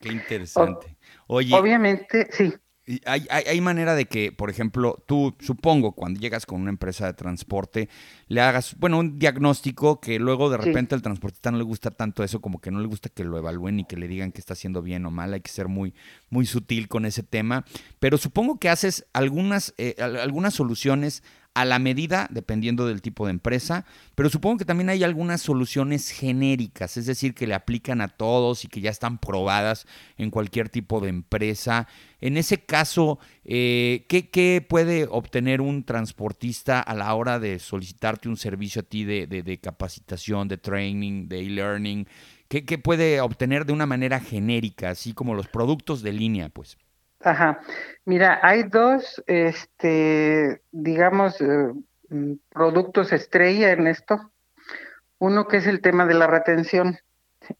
Qué 0.00 0.08
interesante. 0.08 0.96
Oye, 1.26 1.54
obviamente, 1.54 2.28
sí. 2.30 2.54
Hay, 3.04 3.26
hay, 3.30 3.60
manera 3.60 3.94
de 3.94 4.06
que, 4.06 4.32
por 4.32 4.48
ejemplo, 4.48 5.02
tú, 5.06 5.34
supongo, 5.40 5.92
cuando 5.92 6.20
llegas 6.20 6.46
con 6.46 6.62
una 6.62 6.70
empresa 6.70 7.06
de 7.06 7.12
transporte, 7.12 7.90
le 8.28 8.40
hagas, 8.40 8.76
bueno, 8.78 8.98
un 8.98 9.18
diagnóstico 9.18 10.00
que 10.00 10.18
luego 10.18 10.48
de 10.48 10.56
repente 10.56 10.94
al 10.94 11.02
transportista 11.02 11.50
no 11.50 11.58
le 11.58 11.64
gusta 11.64 11.90
tanto 11.90 12.24
eso, 12.24 12.40
como 12.40 12.60
que 12.60 12.70
no 12.70 12.80
le 12.80 12.86
gusta 12.86 13.10
que 13.10 13.24
lo 13.24 13.36
evalúen 13.36 13.80
y 13.80 13.84
que 13.84 13.96
le 13.96 14.08
digan 14.08 14.32
que 14.32 14.40
está 14.40 14.54
haciendo 14.54 14.80
bien 14.80 15.04
o 15.04 15.10
mal. 15.10 15.34
Hay 15.34 15.42
que 15.42 15.50
ser 15.50 15.68
muy, 15.68 15.92
muy 16.30 16.46
sutil 16.46 16.88
con 16.88 17.04
ese 17.04 17.22
tema. 17.22 17.66
Pero 17.98 18.16
supongo 18.16 18.58
que 18.58 18.70
haces 18.70 19.04
algunas, 19.12 19.74
eh, 19.76 19.94
algunas 20.00 20.54
soluciones 20.54 21.22
a 21.58 21.64
la 21.64 21.80
medida, 21.80 22.28
dependiendo 22.30 22.86
del 22.86 23.02
tipo 23.02 23.26
de 23.26 23.32
empresa, 23.32 23.84
pero 24.14 24.30
supongo 24.30 24.58
que 24.58 24.64
también 24.64 24.90
hay 24.90 25.02
algunas 25.02 25.42
soluciones 25.42 26.10
genéricas, 26.10 26.96
es 26.96 27.06
decir, 27.06 27.34
que 27.34 27.48
le 27.48 27.54
aplican 27.54 28.00
a 28.00 28.06
todos 28.06 28.64
y 28.64 28.68
que 28.68 28.80
ya 28.80 28.90
están 28.90 29.18
probadas 29.18 29.84
en 30.18 30.30
cualquier 30.30 30.68
tipo 30.68 31.00
de 31.00 31.08
empresa. 31.08 31.88
En 32.20 32.36
ese 32.36 32.58
caso, 32.64 33.18
eh, 33.44 34.06
¿qué, 34.08 34.64
puede 34.68 35.08
obtener 35.10 35.60
un 35.60 35.82
transportista 35.82 36.78
a 36.80 36.94
la 36.94 37.12
hora 37.12 37.40
de 37.40 37.58
solicitarte 37.58 38.28
un 38.28 38.36
servicio 38.36 38.82
a 38.82 38.84
ti 38.84 39.02
de, 39.02 39.60
capacitación, 39.60 40.46
de 40.46 40.58
training, 40.58 41.26
de 41.26 41.40
e-learning? 41.40 42.06
¿Qué, 42.46 42.64
¿Qué 42.64 42.78
puede 42.78 43.20
obtener 43.20 43.66
de 43.66 43.72
una 43.72 43.86
manera 43.86 44.20
genérica, 44.20 44.90
así 44.90 45.12
como 45.12 45.34
los 45.34 45.48
productos 45.48 46.02
de 46.02 46.12
línea, 46.12 46.50
pues? 46.50 46.78
Ajá. 47.20 47.60
Mira, 48.04 48.40
hay 48.42 48.64
dos, 48.64 49.22
este, 49.26 50.62
digamos, 50.70 51.40
eh, 51.40 51.72
mm, 52.10 52.32
productos 52.50 53.12
estrella 53.12 53.72
en 53.72 53.86
esto. 53.86 54.30
Uno 55.18 55.48
que 55.48 55.58
es 55.58 55.66
el 55.66 55.80
tema 55.80 56.06
de 56.06 56.14
la 56.14 56.26
retención. 56.26 56.98
¿sí? 57.46 57.54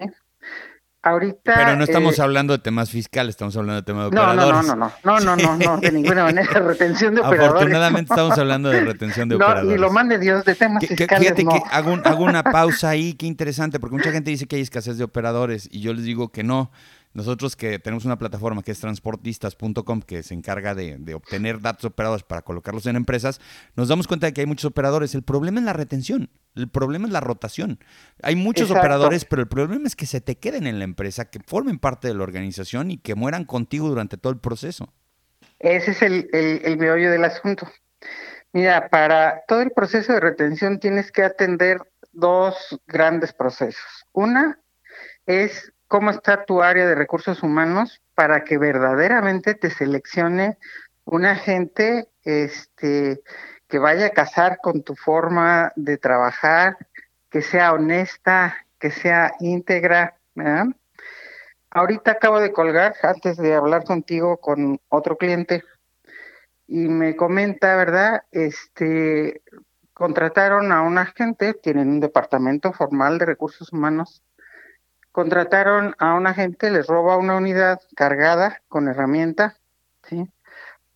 Ahorita. 1.00 1.54
Pero 1.54 1.76
no 1.76 1.84
estamos 1.84 2.18
eh, 2.18 2.22
hablando 2.22 2.52
de 2.52 2.58
temas 2.58 2.90
fiscales, 2.90 3.30
estamos 3.30 3.56
hablando 3.56 3.80
de 3.80 3.84
temas 3.84 4.10
de 4.10 4.18
operadores. 4.18 4.66
No, 4.66 4.76
no, 4.76 4.90
no, 5.04 5.20
no, 5.20 5.36
no, 5.36 5.36
no, 5.36 5.56
no, 5.56 5.76
de 5.78 5.92
ninguna 5.92 6.24
manera, 6.24 6.52
retención 6.60 7.14
de 7.14 7.20
operadores. 7.20 7.54
Afortunadamente 7.54 8.12
estamos 8.12 8.36
hablando 8.36 8.68
de 8.68 8.80
retención 8.80 9.28
de 9.28 9.36
operadores. 9.36 9.64
No, 9.64 9.70
ni 9.70 9.78
lo 9.78 9.90
mande 9.90 10.18
Dios, 10.18 10.44
de 10.44 10.54
temas 10.56 10.84
fiscales. 10.84 11.18
Fíjate 11.18 11.44
que 11.44 11.62
hago, 11.70 11.98
hago 12.04 12.24
una 12.24 12.42
pausa 12.42 12.90
ahí, 12.90 13.14
qué 13.14 13.26
interesante, 13.26 13.78
porque 13.78 13.96
mucha 13.96 14.10
gente 14.10 14.30
dice 14.30 14.46
que 14.46 14.56
hay 14.56 14.62
escasez 14.62 14.98
de 14.98 15.04
operadores 15.04 15.68
y 15.70 15.80
yo 15.80 15.94
les 15.94 16.04
digo 16.04 16.30
que 16.30 16.42
no. 16.42 16.70
Nosotros 17.14 17.56
que 17.56 17.78
tenemos 17.78 18.04
una 18.04 18.18
plataforma 18.18 18.62
que 18.62 18.72
es 18.72 18.80
transportistas.com 18.80 20.02
que 20.02 20.22
se 20.22 20.34
encarga 20.34 20.74
de, 20.74 21.14
obtener 21.14 21.60
datos 21.60 21.86
operadores 21.86 22.22
para 22.22 22.42
colocarlos 22.42 22.86
en 22.86 22.96
empresas, 22.96 23.40
nos 23.76 23.88
damos 23.88 24.06
cuenta 24.06 24.26
de 24.26 24.32
que 24.32 24.42
hay 24.42 24.46
muchos 24.46 24.66
operadores. 24.66 25.14
El 25.14 25.22
problema 25.22 25.58
es 25.60 25.64
la 25.64 25.72
retención, 25.72 26.30
el 26.54 26.68
problema 26.68 27.06
es 27.06 27.12
la 27.12 27.20
rotación. 27.20 27.78
Hay 28.22 28.36
muchos 28.36 28.70
operadores, 28.70 29.24
pero 29.24 29.42
el 29.42 29.48
problema 29.48 29.86
es 29.86 29.96
que 29.96 30.06
se 30.06 30.20
te 30.20 30.36
queden 30.36 30.66
en 30.66 30.78
la 30.78 30.84
empresa, 30.84 31.30
que 31.30 31.40
formen 31.46 31.78
parte 31.78 32.08
de 32.08 32.14
la 32.14 32.22
organización 32.22 32.90
y 32.90 32.98
que 32.98 33.14
mueran 33.14 33.44
contigo 33.44 33.88
durante 33.88 34.16
todo 34.16 34.32
el 34.32 34.38
proceso. 34.38 34.92
Ese 35.58 35.92
es 35.92 36.02
el, 36.02 36.28
el, 36.32 36.60
el 36.64 36.78
meollo 36.78 37.10
del 37.10 37.24
asunto. 37.24 37.68
Mira, 38.52 38.88
para 38.88 39.42
todo 39.46 39.60
el 39.60 39.72
proceso 39.72 40.12
de 40.12 40.20
retención 40.20 40.78
tienes 40.78 41.12
que 41.12 41.22
atender 41.22 41.78
dos 42.12 42.80
grandes 42.86 43.32
procesos. 43.32 44.04
Una 44.12 44.58
es 45.26 45.72
cómo 45.88 46.10
está 46.10 46.44
tu 46.44 46.62
área 46.62 46.86
de 46.86 46.94
recursos 46.94 47.42
humanos 47.42 48.02
para 48.14 48.44
que 48.44 48.58
verdaderamente 48.58 49.54
te 49.54 49.70
seleccione 49.70 50.58
una 51.04 51.34
gente 51.34 52.08
este, 52.24 53.22
que 53.66 53.78
vaya 53.78 54.06
a 54.06 54.10
casar 54.10 54.58
con 54.62 54.82
tu 54.82 54.94
forma 54.94 55.72
de 55.76 55.96
trabajar, 55.96 56.76
que 57.30 57.40
sea 57.40 57.72
honesta, 57.72 58.66
que 58.78 58.90
sea 58.90 59.32
íntegra. 59.40 60.16
Ahorita 61.70 62.12
acabo 62.12 62.38
de 62.38 62.52
colgar, 62.52 62.94
antes 63.02 63.38
de 63.38 63.54
hablar 63.54 63.84
contigo, 63.84 64.36
con 64.36 64.80
otro 64.88 65.16
cliente 65.16 65.64
y 66.66 66.88
me 66.88 67.16
comenta, 67.16 67.74
¿verdad? 67.76 68.24
Este, 68.30 69.42
contrataron 69.94 70.70
a 70.70 70.82
una 70.82 71.06
gente, 71.06 71.54
tienen 71.54 71.88
un 71.88 72.00
departamento 72.00 72.74
formal 72.74 73.18
de 73.18 73.24
recursos 73.24 73.72
humanos 73.72 74.22
contrataron 75.18 75.96
a 75.98 76.14
una 76.14 76.32
gente, 76.32 76.70
les 76.70 76.86
roba 76.86 77.16
una 77.16 77.34
unidad 77.34 77.80
cargada 77.96 78.62
con 78.68 78.86
herramienta, 78.86 79.56
¿sí? 80.08 80.30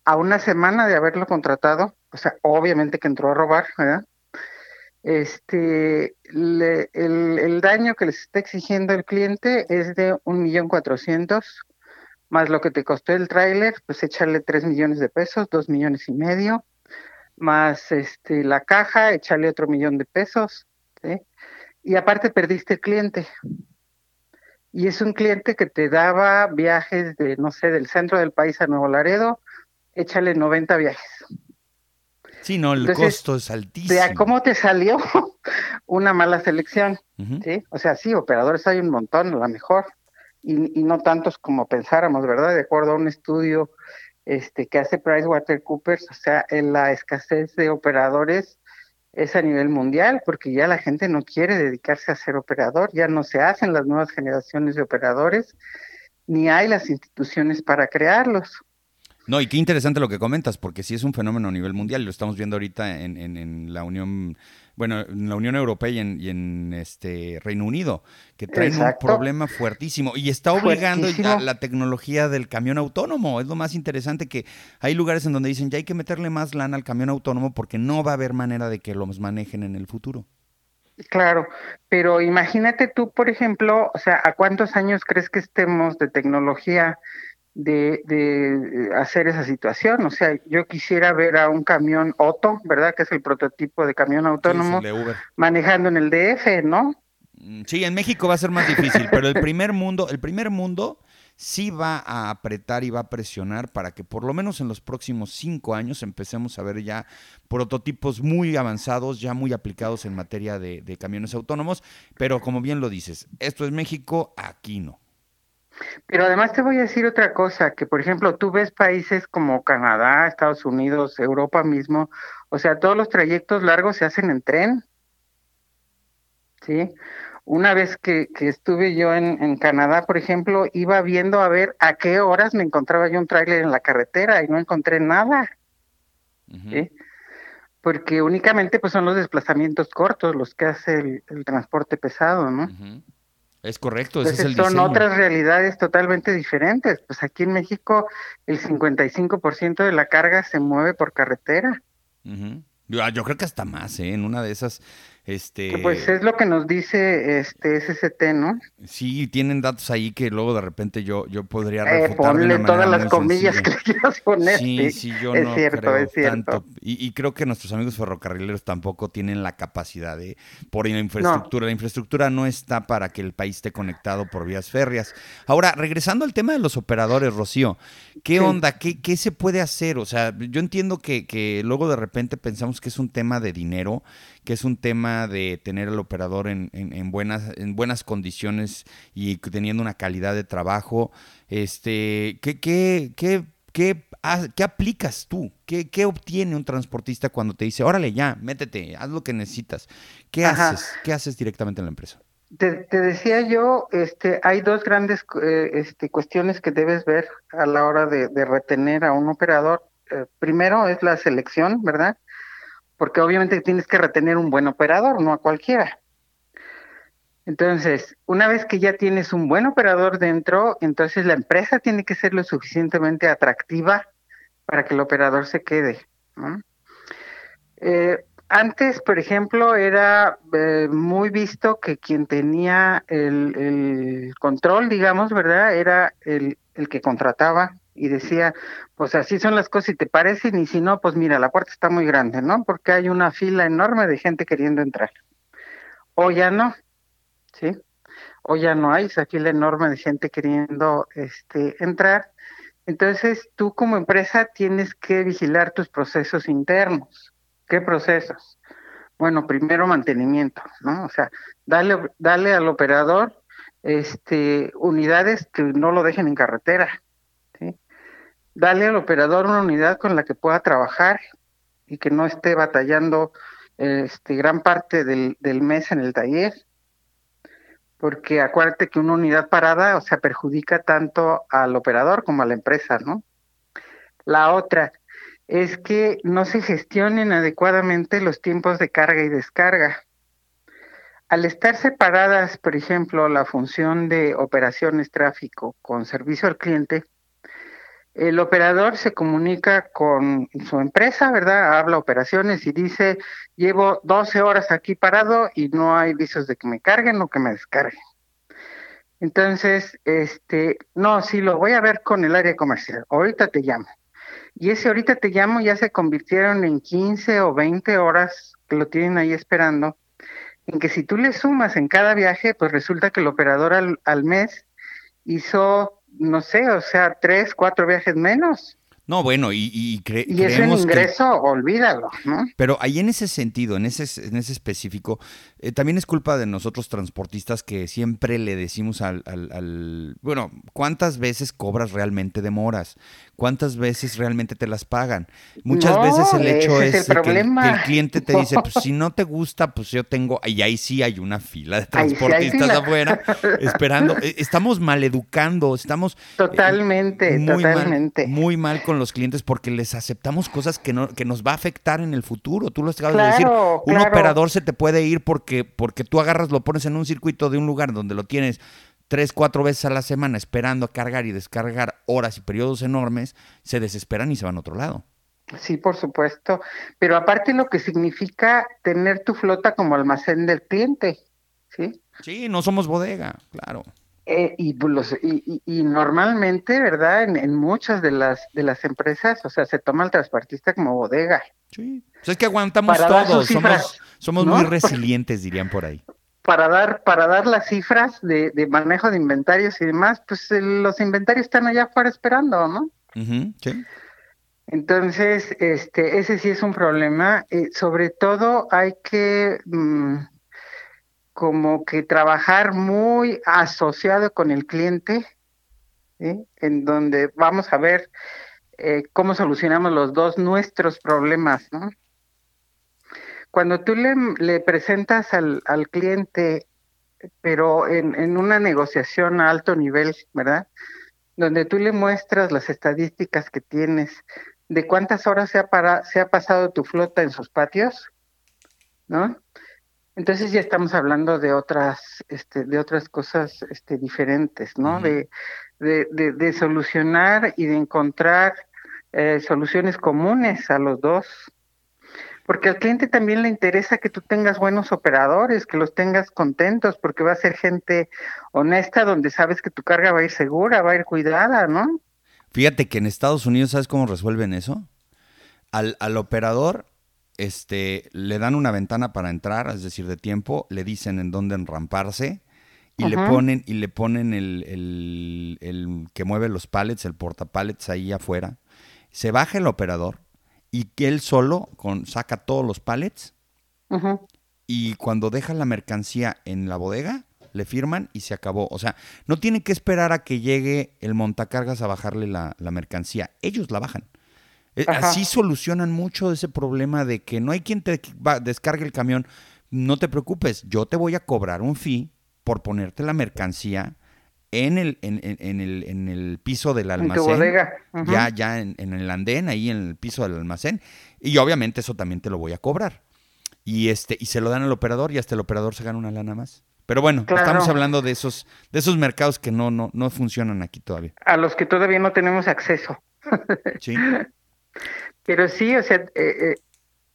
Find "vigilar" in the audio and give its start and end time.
255.23-255.71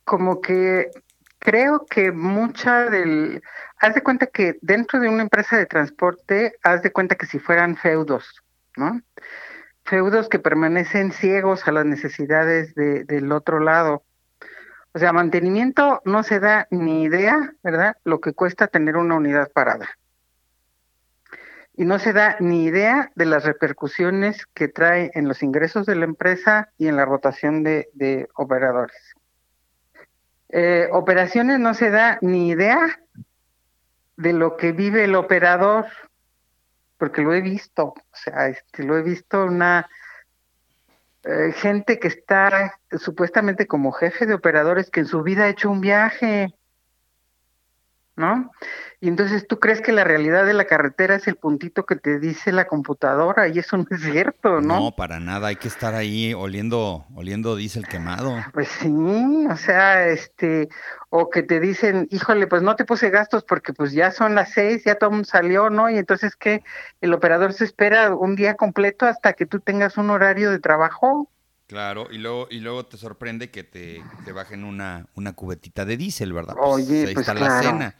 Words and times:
como 0.04 0.40
que 0.40 0.90
creo 1.38 1.86
que 1.86 2.12
mucha 2.12 2.88
del... 2.90 3.42
Haz 3.80 3.94
de 3.94 4.02
cuenta 4.02 4.26
que 4.26 4.56
dentro 4.60 4.98
de 4.98 5.08
una 5.08 5.22
empresa 5.22 5.56
de 5.56 5.66
transporte, 5.66 6.54
haz 6.62 6.82
de 6.82 6.92
cuenta 6.92 7.14
que 7.14 7.26
si 7.26 7.38
fueran 7.38 7.76
feudos, 7.76 8.42
¿no? 8.76 9.00
Feudos 9.84 10.28
que 10.28 10.38
permanecen 10.38 11.12
ciegos 11.12 11.66
a 11.68 11.72
las 11.72 11.86
necesidades 11.86 12.74
de, 12.74 13.04
del 13.04 13.30
otro 13.32 13.60
lado. 13.60 14.02
O 14.92 14.98
sea, 14.98 15.12
mantenimiento 15.12 16.02
no 16.04 16.22
se 16.22 16.40
da 16.40 16.66
ni 16.70 17.04
idea, 17.04 17.54
¿verdad? 17.62 17.96
Lo 18.04 18.20
que 18.20 18.32
cuesta 18.32 18.66
tener 18.66 18.96
una 18.96 19.16
unidad 19.16 19.52
parada. 19.52 19.88
Y 21.78 21.84
no 21.84 22.00
se 22.00 22.12
da 22.12 22.36
ni 22.40 22.64
idea 22.64 23.12
de 23.14 23.24
las 23.24 23.44
repercusiones 23.44 24.46
que 24.46 24.66
trae 24.66 25.12
en 25.14 25.28
los 25.28 25.44
ingresos 25.44 25.86
de 25.86 25.94
la 25.94 26.06
empresa 26.06 26.70
y 26.76 26.88
en 26.88 26.96
la 26.96 27.04
rotación 27.04 27.62
de, 27.62 28.28
operadores. 28.34 29.14
Eh, 30.48 30.88
operaciones 30.90 31.60
no 31.60 31.74
se 31.74 31.90
da 31.90 32.18
ni 32.20 32.48
idea 32.48 32.80
de 34.16 34.32
lo 34.32 34.56
que 34.56 34.72
vive 34.72 35.04
el 35.04 35.14
operador, 35.14 35.86
porque 36.96 37.22
lo 37.22 37.32
he 37.32 37.40
visto, 37.40 37.84
o 37.84 38.02
sea, 38.12 38.48
este, 38.48 38.82
lo 38.82 38.98
he 38.98 39.02
visto 39.02 39.44
una 39.44 39.88
eh, 41.22 41.52
gente 41.52 42.00
que 42.00 42.08
está 42.08 42.80
supuestamente 42.98 43.68
como 43.68 43.92
jefe 43.92 44.26
de 44.26 44.34
operadores 44.34 44.90
que 44.90 44.98
en 44.98 45.06
su 45.06 45.22
vida 45.22 45.44
ha 45.44 45.48
hecho 45.48 45.70
un 45.70 45.80
viaje, 45.80 46.52
¿no? 48.16 48.50
Y 49.00 49.06
entonces 49.06 49.46
tú 49.46 49.60
crees 49.60 49.80
que 49.80 49.92
la 49.92 50.02
realidad 50.02 50.44
de 50.44 50.54
la 50.54 50.64
carretera 50.64 51.14
es 51.14 51.28
el 51.28 51.36
puntito 51.36 51.86
que 51.86 51.94
te 51.94 52.18
dice 52.18 52.50
la 52.50 52.66
computadora 52.66 53.46
y 53.46 53.60
eso 53.60 53.76
no 53.76 53.86
es 53.88 54.02
cierto, 54.02 54.60
¿no? 54.60 54.80
No, 54.80 54.96
para 54.96 55.20
nada. 55.20 55.48
Hay 55.48 55.56
que 55.56 55.68
estar 55.68 55.94
ahí 55.94 56.34
oliendo, 56.34 57.06
oliendo 57.14 57.54
diésel 57.54 57.86
quemado. 57.86 58.34
Pues 58.52 58.66
sí, 58.66 58.88
o 59.48 59.56
sea, 59.56 60.08
este, 60.08 60.68
o 61.10 61.30
que 61.30 61.44
te 61.44 61.60
dicen, 61.60 62.08
híjole, 62.10 62.48
pues 62.48 62.62
no 62.62 62.74
te 62.74 62.84
puse 62.84 63.10
gastos 63.10 63.44
porque 63.44 63.72
pues 63.72 63.92
ya 63.92 64.10
son 64.10 64.34
las 64.34 64.50
seis, 64.50 64.82
ya 64.84 64.96
todo 64.96 65.22
salió, 65.22 65.70
¿no? 65.70 65.88
Y 65.88 65.96
entonces 65.96 66.34
que 66.34 66.64
el 67.00 67.14
operador 67.14 67.52
se 67.52 67.64
espera 67.64 68.12
un 68.16 68.34
día 68.34 68.54
completo 68.54 69.06
hasta 69.06 69.34
que 69.34 69.46
tú 69.46 69.60
tengas 69.60 69.96
un 69.96 70.10
horario 70.10 70.50
de 70.50 70.58
trabajo. 70.58 71.30
Claro, 71.68 72.08
y 72.10 72.18
luego, 72.18 72.48
y 72.50 72.60
luego 72.60 72.86
te 72.86 72.96
sorprende 72.96 73.50
que 73.50 73.62
te, 73.62 74.02
te 74.24 74.32
bajen 74.32 74.64
una, 74.64 75.06
una 75.14 75.34
cubetita 75.34 75.84
de 75.84 75.96
diésel, 75.98 76.32
¿verdad? 76.32 76.56
Oye, 76.58 77.06
ahí 77.06 77.14
pues 77.14 77.28
está 77.28 77.34
la 77.34 77.46
claro. 77.46 77.62
cena. 77.62 77.94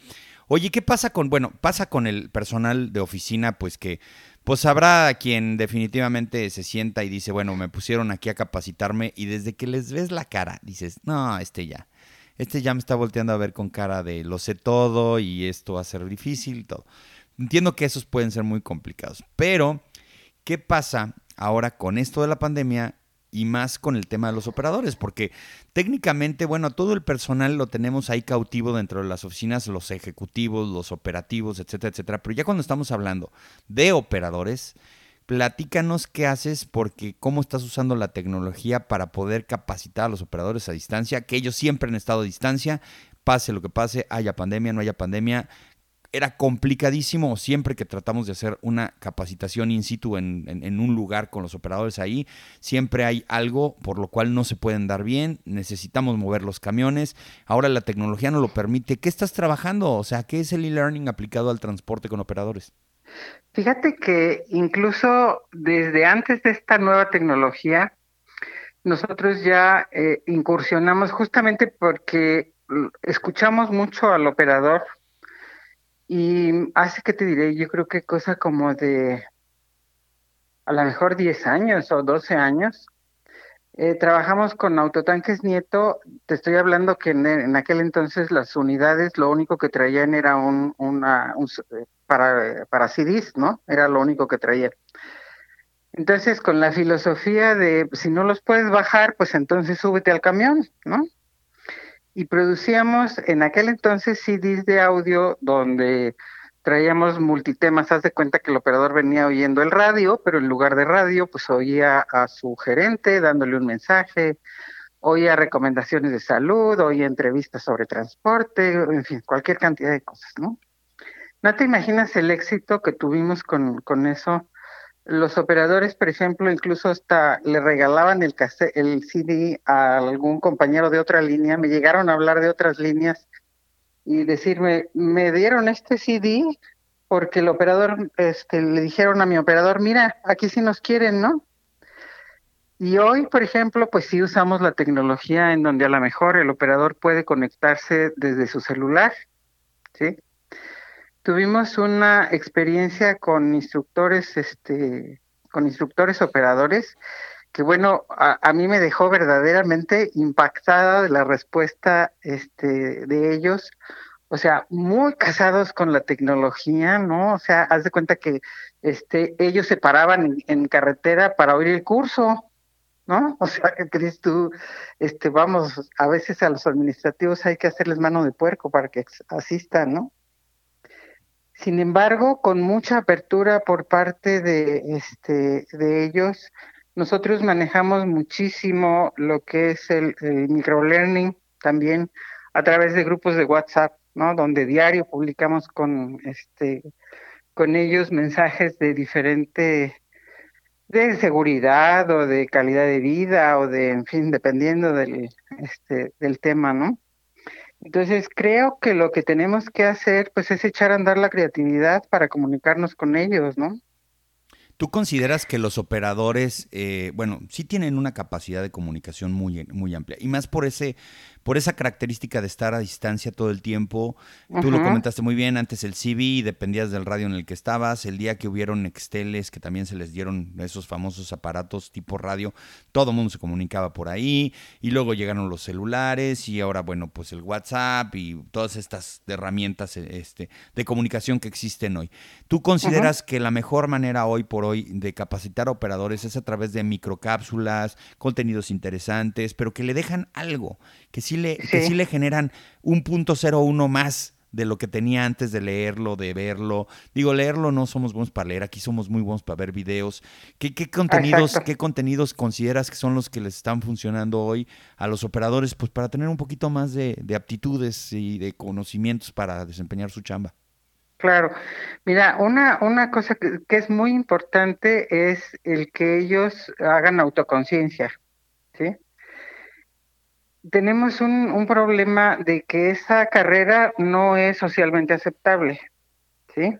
Oye, 0.51 0.71
¿qué 0.71 0.81
pasa 0.81 1.11
con, 1.11 1.29
bueno, 1.29 1.53
pasa 1.61 1.91
con 1.91 2.07
el 2.07 2.31
personal 2.31 2.91
de 2.93 3.01
oficina, 3.01 3.59
pues 3.59 3.77
que, 3.77 4.01
pues 4.45 4.65
habrá 4.65 5.13
quien 5.15 5.59
definitivamente 5.59 6.49
se 6.49 6.63
sienta 6.63 7.05
y 7.05 7.11
dice, 7.11 7.33
bueno, 7.33 7.55
me 7.55 7.69
pusieron 7.69 8.11
aquí 8.11 8.31
a 8.31 8.35
capacitarme 8.35 9.13
y 9.15 9.27
desde 9.27 9.55
que 9.55 9.67
les 9.67 9.93
ves 9.93 10.11
la 10.11 10.25
cara, 10.25 10.59
dices, 10.63 11.01
no, 11.05 11.39
este 11.39 11.67
ya, 11.67 11.87
este 12.39 12.63
ya 12.63 12.73
me 12.73 12.79
está 12.81 12.95
volteando 12.95 13.35
a 13.35 13.37
ver 13.37 13.53
con 13.53 13.69
cara 13.69 14.03
de 14.03 14.25
lo 14.25 14.39
sé 14.39 14.55
todo 14.55 15.19
y 15.19 15.45
esto 15.47 15.75
va 15.75 15.83
a 15.83 15.85
ser 15.85 16.07
difícil 16.07 16.67
todo. 16.67 16.87
Entiendo 17.39 17.77
que 17.77 17.85
esos 17.85 18.07
pueden 18.07 18.31
ser 18.31 18.43
muy 18.43 18.63
complicados, 18.63 19.23
pero 19.37 19.83
¿qué 20.45 20.57
pasa 20.57 21.15
ahora 21.37 21.77
con 21.77 21.99
esto 21.99 22.23
de 22.23 22.29
la 22.29 22.39
pandemia? 22.39 22.95
Y 23.31 23.45
más 23.45 23.79
con 23.79 23.97
el 23.97 24.07
tema 24.07 24.29
de 24.29 24.35
los 24.35 24.47
operadores, 24.47 24.97
porque 24.97 25.33
técnicamente, 25.73 26.47
bueno, 26.47 26.71
todo 26.71 26.93
el 26.93 27.03
personal 27.03 27.57
lo 27.57 27.67
tenemos 27.67 28.11
ahí 28.11 28.23
cautivo 28.23 28.77
dentro 28.77 29.03
de 29.03 29.09
las 29.09 29.25
oficinas, 29.25 29.67
los 29.67 29.91
ejecutivos, 29.91 30.69
los 30.69 30.93
operativos, 30.93 31.59
etcétera, 31.59 31.91
etcétera. 31.91 32.23
Pero 32.23 32.35
ya 32.35 32.45
cuando 32.45 32.61
estamos 32.61 32.91
hablando 32.91 33.31
de 33.69 33.93
operadores, 33.93 34.75
platícanos 35.27 36.07
qué 36.07 36.27
haces, 36.27 36.65
porque 36.65 37.15
cómo 37.21 37.43
estás 37.43 37.63
usando 37.63 37.95
la 37.97 38.09
tecnología 38.09 38.89
para 38.89 39.13
poder 39.13 39.47
capacitar 39.47 40.07
a 40.07 40.09
los 40.09 40.23
operadores 40.23 40.69
a 40.71 40.73
distancia, 40.73 41.21
que 41.21 41.37
ellos 41.37 41.55
siempre 41.55 41.91
han 41.91 41.97
estado 41.97 42.23
a 42.23 42.25
distancia, 42.25 42.81
pase 43.25 43.53
lo 43.53 43.61
que 43.61 43.69
pase, 43.69 44.07
haya 44.09 44.35
pandemia, 44.35 44.73
no 44.73 44.81
haya 44.81 44.95
pandemia, 44.97 45.51
era 46.13 46.37
complicadísimo 46.37 47.37
siempre 47.37 47.75
que 47.77 47.85
tratamos 47.85 48.27
de 48.27 48.33
hacer 48.33 48.59
una 48.63 48.95
capacitación 48.99 49.71
in 49.71 49.83
situ 49.83 50.17
en, 50.17 50.81
un 50.81 50.95
lugar 50.95 51.29
con 51.29 51.43
los 51.43 51.55
operadores 51.55 51.99
ahí. 51.99 52.27
Siempre 52.61 53.05
hay 53.05 53.25
algo 53.29 53.77
por 53.83 53.99
lo 53.99 54.09
cual 54.09 54.35
no 54.35 54.45
se 54.45 54.57
pueden 54.57 54.87
dar 54.87 55.05
bien. 55.05 55.41
Necesitamos 55.45 56.17
mover 56.17 56.43
los 56.43 56.61
camiones. 56.61 57.15
Ahora 57.47 57.69
la 57.69 57.83
tecnología 57.83 58.31
no 58.31 58.41
lo 58.41 58.49
permite. 58.49 58.97
¿Qué 58.97 59.09
estás 59.09 59.33
trabajando? 59.33 59.93
O 59.93 60.05
sea, 60.05 60.23
¿qué 60.23 60.41
es 60.41 60.53
el 60.53 60.65
e-learning 60.65 61.09
aplicado 61.09 61.51
al 61.51 61.61
transporte 61.61 62.09
con 62.09 62.21
operadores? 62.21 62.73
Fíjate 63.53 63.97
que 63.97 64.45
incluso 64.49 65.43
desde 65.53 66.07
antes 66.07 66.43
de 66.43 66.51
esta 66.51 66.79
nueva 66.79 67.11
tecnología, 67.11 67.93
nosotros 68.85 69.43
ya 69.43 69.89
eh, 69.93 70.23
incursionamos 70.27 71.11
justamente 71.11 71.67
porque 71.67 72.53
escuchamos 73.03 73.71
mucho 73.71 74.13
al 74.13 74.27
operador 74.27 74.85
y 76.09 76.73
hace 76.75 77.03
que 77.03 77.13
te 77.13 77.27
diré, 77.27 77.55
yo 77.55 77.69
creo 77.69 77.87
que 77.87 78.03
cosa 78.03 78.37
como 78.37 78.75
de 78.75 79.23
a 80.65 80.73
lo 80.73 80.85
mejor 80.85 81.17
10 81.17 81.47
años 81.47 81.93
o 81.93 82.03
12 82.03 82.35
años. 82.35 82.87
Eh, 83.77 83.95
trabajamos 83.95 84.55
con 84.55 84.79
Autotanques 84.79 85.45
Nieto. 85.45 86.01
Te 86.27 86.35
estoy 86.35 86.57
hablando 86.57 86.97
que 86.97 87.11
en, 87.11 87.55
aquel 87.57 87.81
entonces 87.81 88.31
las 88.31 88.57
unidades 88.57 89.17
lo 89.19 89.31
único 89.31 89.57
que 89.57 89.69
traían 89.69 90.15
era 90.15 90.37
un, 90.37 90.75
una, 90.79 91.35
eh, 91.71 91.85
para, 92.07 92.67
para 92.67 92.89
CDs, 92.89 93.37
¿no? 93.37 93.61
Era 93.67 93.89
lo 93.89 94.01
único 94.01 94.27
que 94.27 94.39
traían. 94.39 94.73
Entonces, 95.93 96.41
con 96.41 96.59
la 96.59 96.73
filosofía 96.73 97.55
de 97.55 97.89
si 97.93 98.11
no 98.11 98.25
los 98.25 98.41
puedes 98.41 98.71
bajar, 98.71 99.15
pues 99.17 99.35
entonces 99.35 99.79
súbete 99.79 100.11
al 100.11 100.21
camión, 100.21 100.69
¿no? 100.85 101.05
Y 102.15 102.25
producíamos 102.27 103.19
en 103.27 103.43
aquel 103.43 103.69
entonces 103.69 104.21
CDs 104.21 104.65
de 104.65 104.81
audio 104.81 105.39
donde 105.41 106.17
traíamos 106.63 107.21
multitemas. 107.21 107.93
Haz 107.93 108.03
de 108.03 108.11
cuenta 108.11 108.41
que 108.41 108.51
el 108.51 108.57
operador 108.57 108.93
venía 108.93 109.27
oyendo 109.27 109.63
el 109.63 109.71
radio, 109.71 110.21
pero 110.25 110.39
en 110.39 110.49
lugar 110.49 110.75
de 110.77 110.85
radio, 110.85 111.27
pues 111.27 111.49
oía 111.49 112.01
a 112.01 112.29
su 112.29 112.57
gerente 112.57 113.21
dándole 113.21 113.57
un 113.57 113.67
mensaje, 113.67 114.39
oía 115.01 115.37
recomendaciones 115.37 116.13
de 116.13 116.21
salud, 116.21 116.79
oía 116.81 117.07
entrevistas 117.07 117.63
sobre 117.63 117.87
transporte, 117.87 118.73
en 118.73 119.05
fin, 119.05 119.23
cualquier 119.25 119.59
cantidad 119.59 119.91
de 119.91 120.03
cosas, 120.03 120.33
¿no? 120.39 120.59
No 121.41 121.55
te 121.55 121.65
imaginas 121.65 122.17
el 122.17 122.31
éxito 122.31 122.83
que 122.83 122.93
tuvimos 122.93 123.45
con, 123.45 123.81
con 123.81 124.07
eso 124.07 124.49
los 125.09 125.39
operadores, 125.39 125.95
por 125.95 126.11
ejemplo, 126.11 126.51
incluso 126.51 126.91
hasta 126.91 127.41
le 127.43 127.61
regalaban 127.61 128.23
el, 128.23 128.35
el 128.75 129.03
CD 129.05 129.59
a 129.65 129.97
algún 129.97 130.39
compañero 130.39 130.91
de 130.91 130.99
otra 130.99 131.23
línea, 131.23 131.57
me 131.57 131.69
llegaron 131.69 132.11
a 132.11 132.13
hablar 132.13 132.41
de 132.41 132.51
otras 132.51 132.79
líneas 132.79 133.27
y 134.05 134.25
decirme, 134.25 134.89
me 134.93 135.33
dieron 135.33 135.67
este 135.69 135.97
CD 135.97 136.45
porque 137.09 137.39
el 137.39 137.49
operador, 137.49 138.11
este, 138.19 138.61
le 138.61 138.83
dijeron 138.83 139.23
a 139.23 139.27
mi 139.27 139.39
operador, 139.39 139.81
mira, 139.81 140.19
aquí 140.25 140.51
sí 140.51 140.61
nos 140.61 140.83
quieren, 140.83 141.23
¿no? 141.23 141.43
Y 142.79 142.99
hoy, 142.99 143.27
por 143.29 143.43
ejemplo, 143.43 143.89
pues 143.89 144.05
sí 144.05 144.23
usamos 144.23 144.61
la 144.61 144.73
tecnología 144.73 145.55
en 145.55 145.63
donde 145.63 145.87
a 145.87 145.89
lo 145.89 146.01
mejor 146.01 146.37
el 146.37 146.51
operador 146.51 146.97
puede 146.97 147.25
conectarse 147.25 148.13
desde 148.17 148.47
su 148.47 148.61
celular, 148.61 149.15
¿sí? 149.95 150.19
Tuvimos 151.29 151.77
una 151.77 152.27
experiencia 152.33 153.17
con 153.17 153.55
instructores, 153.55 154.39
este, 154.39 155.21
con 155.53 155.67
instructores 155.67 156.23
operadores, 156.23 156.97
que 157.53 157.63
bueno, 157.63 158.07
a, 158.09 158.51
mí 158.55 158.67
me 158.67 158.81
dejó 158.81 159.11
verdaderamente 159.11 160.11
impactada 160.15 161.03
de 161.03 161.11
la 161.11 161.25
respuesta 161.25 162.15
este, 162.23 163.05
de 163.05 163.35
ellos. 163.35 163.71
O 164.29 164.39
sea, 164.39 164.67
muy 164.71 165.17
casados 165.17 165.75
con 165.75 165.93
la 165.93 166.01
tecnología, 166.01 166.99
¿no? 166.99 167.35
O 167.35 167.39
sea, 167.39 167.65
haz 167.65 167.85
de 167.85 167.91
cuenta 167.91 168.17
que 168.17 168.41
este, 168.81 169.35
ellos 169.39 169.67
se 169.67 169.77
paraban 169.77 170.39
en, 170.47 170.67
carretera 170.67 171.37
para 171.37 171.57
oír 171.57 171.69
el 171.69 171.85
curso, 171.85 172.43
¿no? 173.05 173.37
O 173.39 173.47
sea, 173.47 173.75
que 173.77 173.87
crees 173.91 174.23
tú, 174.23 174.51
este, 174.99 175.29
vamos, 175.29 175.91
a 175.99 176.09
veces 176.09 176.43
a 176.43 176.49
los 176.49 176.67
administrativos 176.67 177.45
hay 177.45 177.59
que 177.59 177.67
hacerles 177.67 177.99
mano 177.99 178.25
de 178.25 178.33
puerco 178.33 178.71
para 178.71 178.89
que 178.89 179.05
asistan, 179.29 179.93
¿no? 179.93 180.11
Sin 181.59 181.81
embargo, 181.81 182.41
con 182.41 182.61
mucha 182.61 182.99
apertura 182.99 183.59
por 183.61 183.87
parte 183.87 184.41
de, 184.41 184.81
este, 184.97 185.67
de 185.73 186.05
ellos, 186.05 186.53
nosotros 186.95 187.43
manejamos 187.43 188.07
muchísimo 188.07 189.13
lo 189.17 189.41
que 189.41 189.73
es 189.73 189.91
el, 189.91 190.15
microlearning 190.21 191.37
también 191.61 192.13
a 192.55 192.63
través 192.63 192.95
de 192.95 193.03
grupos 193.03 193.35
de 193.35 193.45
WhatsApp, 193.45 193.93
¿no? 194.15 194.37
Donde 194.37 194.67
diario 194.67 195.05
publicamos 195.05 195.67
con 195.67 196.21
este 196.25 196.83
con 197.55 197.75
ellos 197.75 198.13
mensajes 198.13 198.79
de 198.79 198.95
diferente 198.95 199.97
de 200.87 201.17
seguridad 201.17 202.09
o 202.09 202.29
de 202.29 202.47
calidad 202.47 202.87
de 202.87 203.01
vida 203.01 203.59
o 203.59 203.67
de 203.67 203.91
en 203.91 204.07
fin, 204.07 204.31
dependiendo 204.31 204.93
del 204.93 205.29
este 205.59 206.13
del 206.21 206.39
tema, 206.39 206.73
¿no? 206.73 206.99
Entonces 207.81 208.29
creo 208.35 208.79
que 208.81 208.95
lo 208.95 209.11
que 209.13 209.23
tenemos 209.23 209.71
que 209.71 209.85
hacer 209.85 210.33
pues 210.35 210.51
es 210.51 210.65
echar 210.65 210.93
a 210.93 210.97
andar 210.97 211.19
la 211.19 211.31
creatividad 211.31 212.03
para 212.11 212.29
comunicarnos 212.29 212.95
con 212.95 213.17
ellos, 213.17 213.57
¿no? 213.57 213.81
¿Tú 214.79 214.91
consideras 214.91 215.45
que 215.45 215.59
los 215.59 215.77
operadores, 215.77 216.69
eh, 216.71 217.11
bueno, 217.15 217.41
sí 217.51 217.65
tienen 217.65 217.99
una 217.99 218.15
capacidad 218.15 218.63
de 218.63 218.71
comunicación 218.71 219.33
muy, 219.33 219.67
muy 219.73 219.93
amplia? 219.93 220.17
Y 220.21 220.29
más 220.29 220.47
por 220.47 220.65
ese, 220.65 220.95
por 221.49 221.57
esa 221.57 221.73
característica 221.73 222.43
de 222.43 222.47
estar 222.47 222.75
a 222.75 222.79
distancia 222.81 223.33
todo 223.33 223.49
el 223.49 223.63
tiempo. 223.63 224.17
Tú 224.61 224.71
lo 224.71 224.83
comentaste 224.83 225.23
muy 225.23 225.35
bien, 225.35 225.57
antes 225.57 225.83
el 225.83 225.95
CB, 225.95 226.45
dependías 226.45 226.91
del 226.91 227.07
radio 227.07 227.25
en 227.25 227.33
el 227.33 227.47
que 227.47 227.55
estabas, 227.55 228.05
el 228.05 228.19
día 228.19 228.37
que 228.37 228.49
hubieron 228.49 228.83
Nexteles, 228.83 229.51
que 229.51 229.59
también 229.59 229.87
se 229.87 229.97
les 229.97 230.13
dieron 230.13 230.53
esos 230.59 230.87
famosos 230.87 231.33
aparatos 231.33 231.91
tipo 231.91 232.19
radio, 232.19 232.53
todo 232.93 233.13
el 233.13 233.17
mundo 233.17 233.31
se 233.31 233.39
comunicaba 233.39 233.95
por 233.95 234.11
ahí, 234.11 234.53
y 234.83 234.91
luego 234.91 235.15
llegaron 235.15 235.49
los 235.49 235.63
celulares, 235.63 236.51
y 236.51 236.61
ahora, 236.61 236.83
bueno, 236.83 237.09
pues 237.09 237.33
el 237.33 237.41
WhatsApp 237.41 238.15
y 238.15 238.35
todas 238.51 238.77
estas 238.77 239.23
herramientas 239.27 239.97
este, 239.97 240.51
de 240.75 240.85
comunicación 240.85 241.41
que 241.41 241.49
existen 241.49 241.97
hoy. 241.97 242.11
¿Tú 242.49 242.61
consideras 242.61 243.23
que 243.23 243.41
la 243.41 243.51
mejor 243.51 243.89
manera 243.89 244.27
hoy 244.27 244.45
por 244.45 244.67
hoy 244.67 244.83
de 244.83 245.15
capacitar 245.15 245.69
a 245.69 245.71
operadores 245.71 246.27
es 246.27 246.37
a 246.37 246.43
través 246.43 246.75
de 246.75 246.85
microcápsulas, 246.85 247.97
contenidos 248.19 248.71
interesantes, 248.71 249.55
pero 249.55 249.73
que 249.73 249.83
le 249.83 249.95
dejan 249.95 250.29
algo, 250.35 250.79
que 251.11 251.23
sí 251.23 251.38
le, 251.39 251.57
que 251.57 251.83
sí 251.83 251.95
le 251.95 252.07
generan 252.07 252.53
un 252.83 253.03
punto 253.03 253.35
cero 253.37 253.61
uno 253.61 253.89
más 253.89 254.35
de 254.53 254.65
lo 254.65 254.79
que 254.79 254.89
tenía 254.89 255.25
antes 255.25 255.53
de 255.53 255.61
leerlo, 255.61 256.17
de 256.17 256.33
verlo. 256.35 256.87
Digo, 257.15 257.35
leerlo 257.35 257.73
no 257.73 257.87
somos 257.87 258.13
buenos 258.13 258.31
para 258.31 258.49
leer, 258.49 258.63
aquí 258.63 258.81
somos 258.81 259.09
muy 259.09 259.23
buenos 259.23 259.43
para 259.43 259.57
ver 259.57 259.73
videos. 259.73 260.23
¿Qué, 260.59 260.75
qué 260.75 260.91
contenidos, 260.91 261.59
qué 261.65 261.77
contenidos 261.77 262.35
consideras 262.35 262.91
que 262.91 262.97
son 262.97 263.15
los 263.15 263.29
que 263.29 263.41
les 263.41 263.57
están 263.57 263.83
funcionando 263.83 264.41
hoy 264.41 264.67
a 264.97 265.07
los 265.07 265.25
operadores? 265.25 265.75
Pues 265.75 265.91
para 265.91 266.09
tener 266.09 266.29
un 266.29 266.37
poquito 266.37 266.71
más 266.71 266.95
de, 266.95 267.17
aptitudes 267.35 268.13
y 268.13 268.39
de 268.39 268.53
conocimientos 268.53 269.33
para 269.33 269.65
desempeñar 269.65 270.11
su 270.11 270.23
chamba. 270.23 270.55
Claro, 271.19 271.51
mira, 272.05 272.37
una, 272.39 272.79
una 272.81 273.11
cosa 273.11 273.35
que, 273.35 273.59
que 273.69 273.77
es 273.77 273.91
muy 273.91 274.13
importante 274.13 275.31
es 275.31 275.43
el 275.65 275.91
que 275.91 276.19
ellos 276.19 276.73
hagan 276.79 277.19
autoconciencia, 277.19 278.13
¿sí? 278.75 278.97
Tenemos 280.71 281.21
un, 281.21 281.51
un, 281.51 281.67
problema 281.67 282.37
de 282.37 282.63
que 282.63 282.91
esa 282.91 283.27
carrera 283.27 283.93
no 283.99 284.37
es 284.37 284.59
socialmente 284.59 285.15
aceptable, 285.15 285.81
¿sí? 286.55 286.77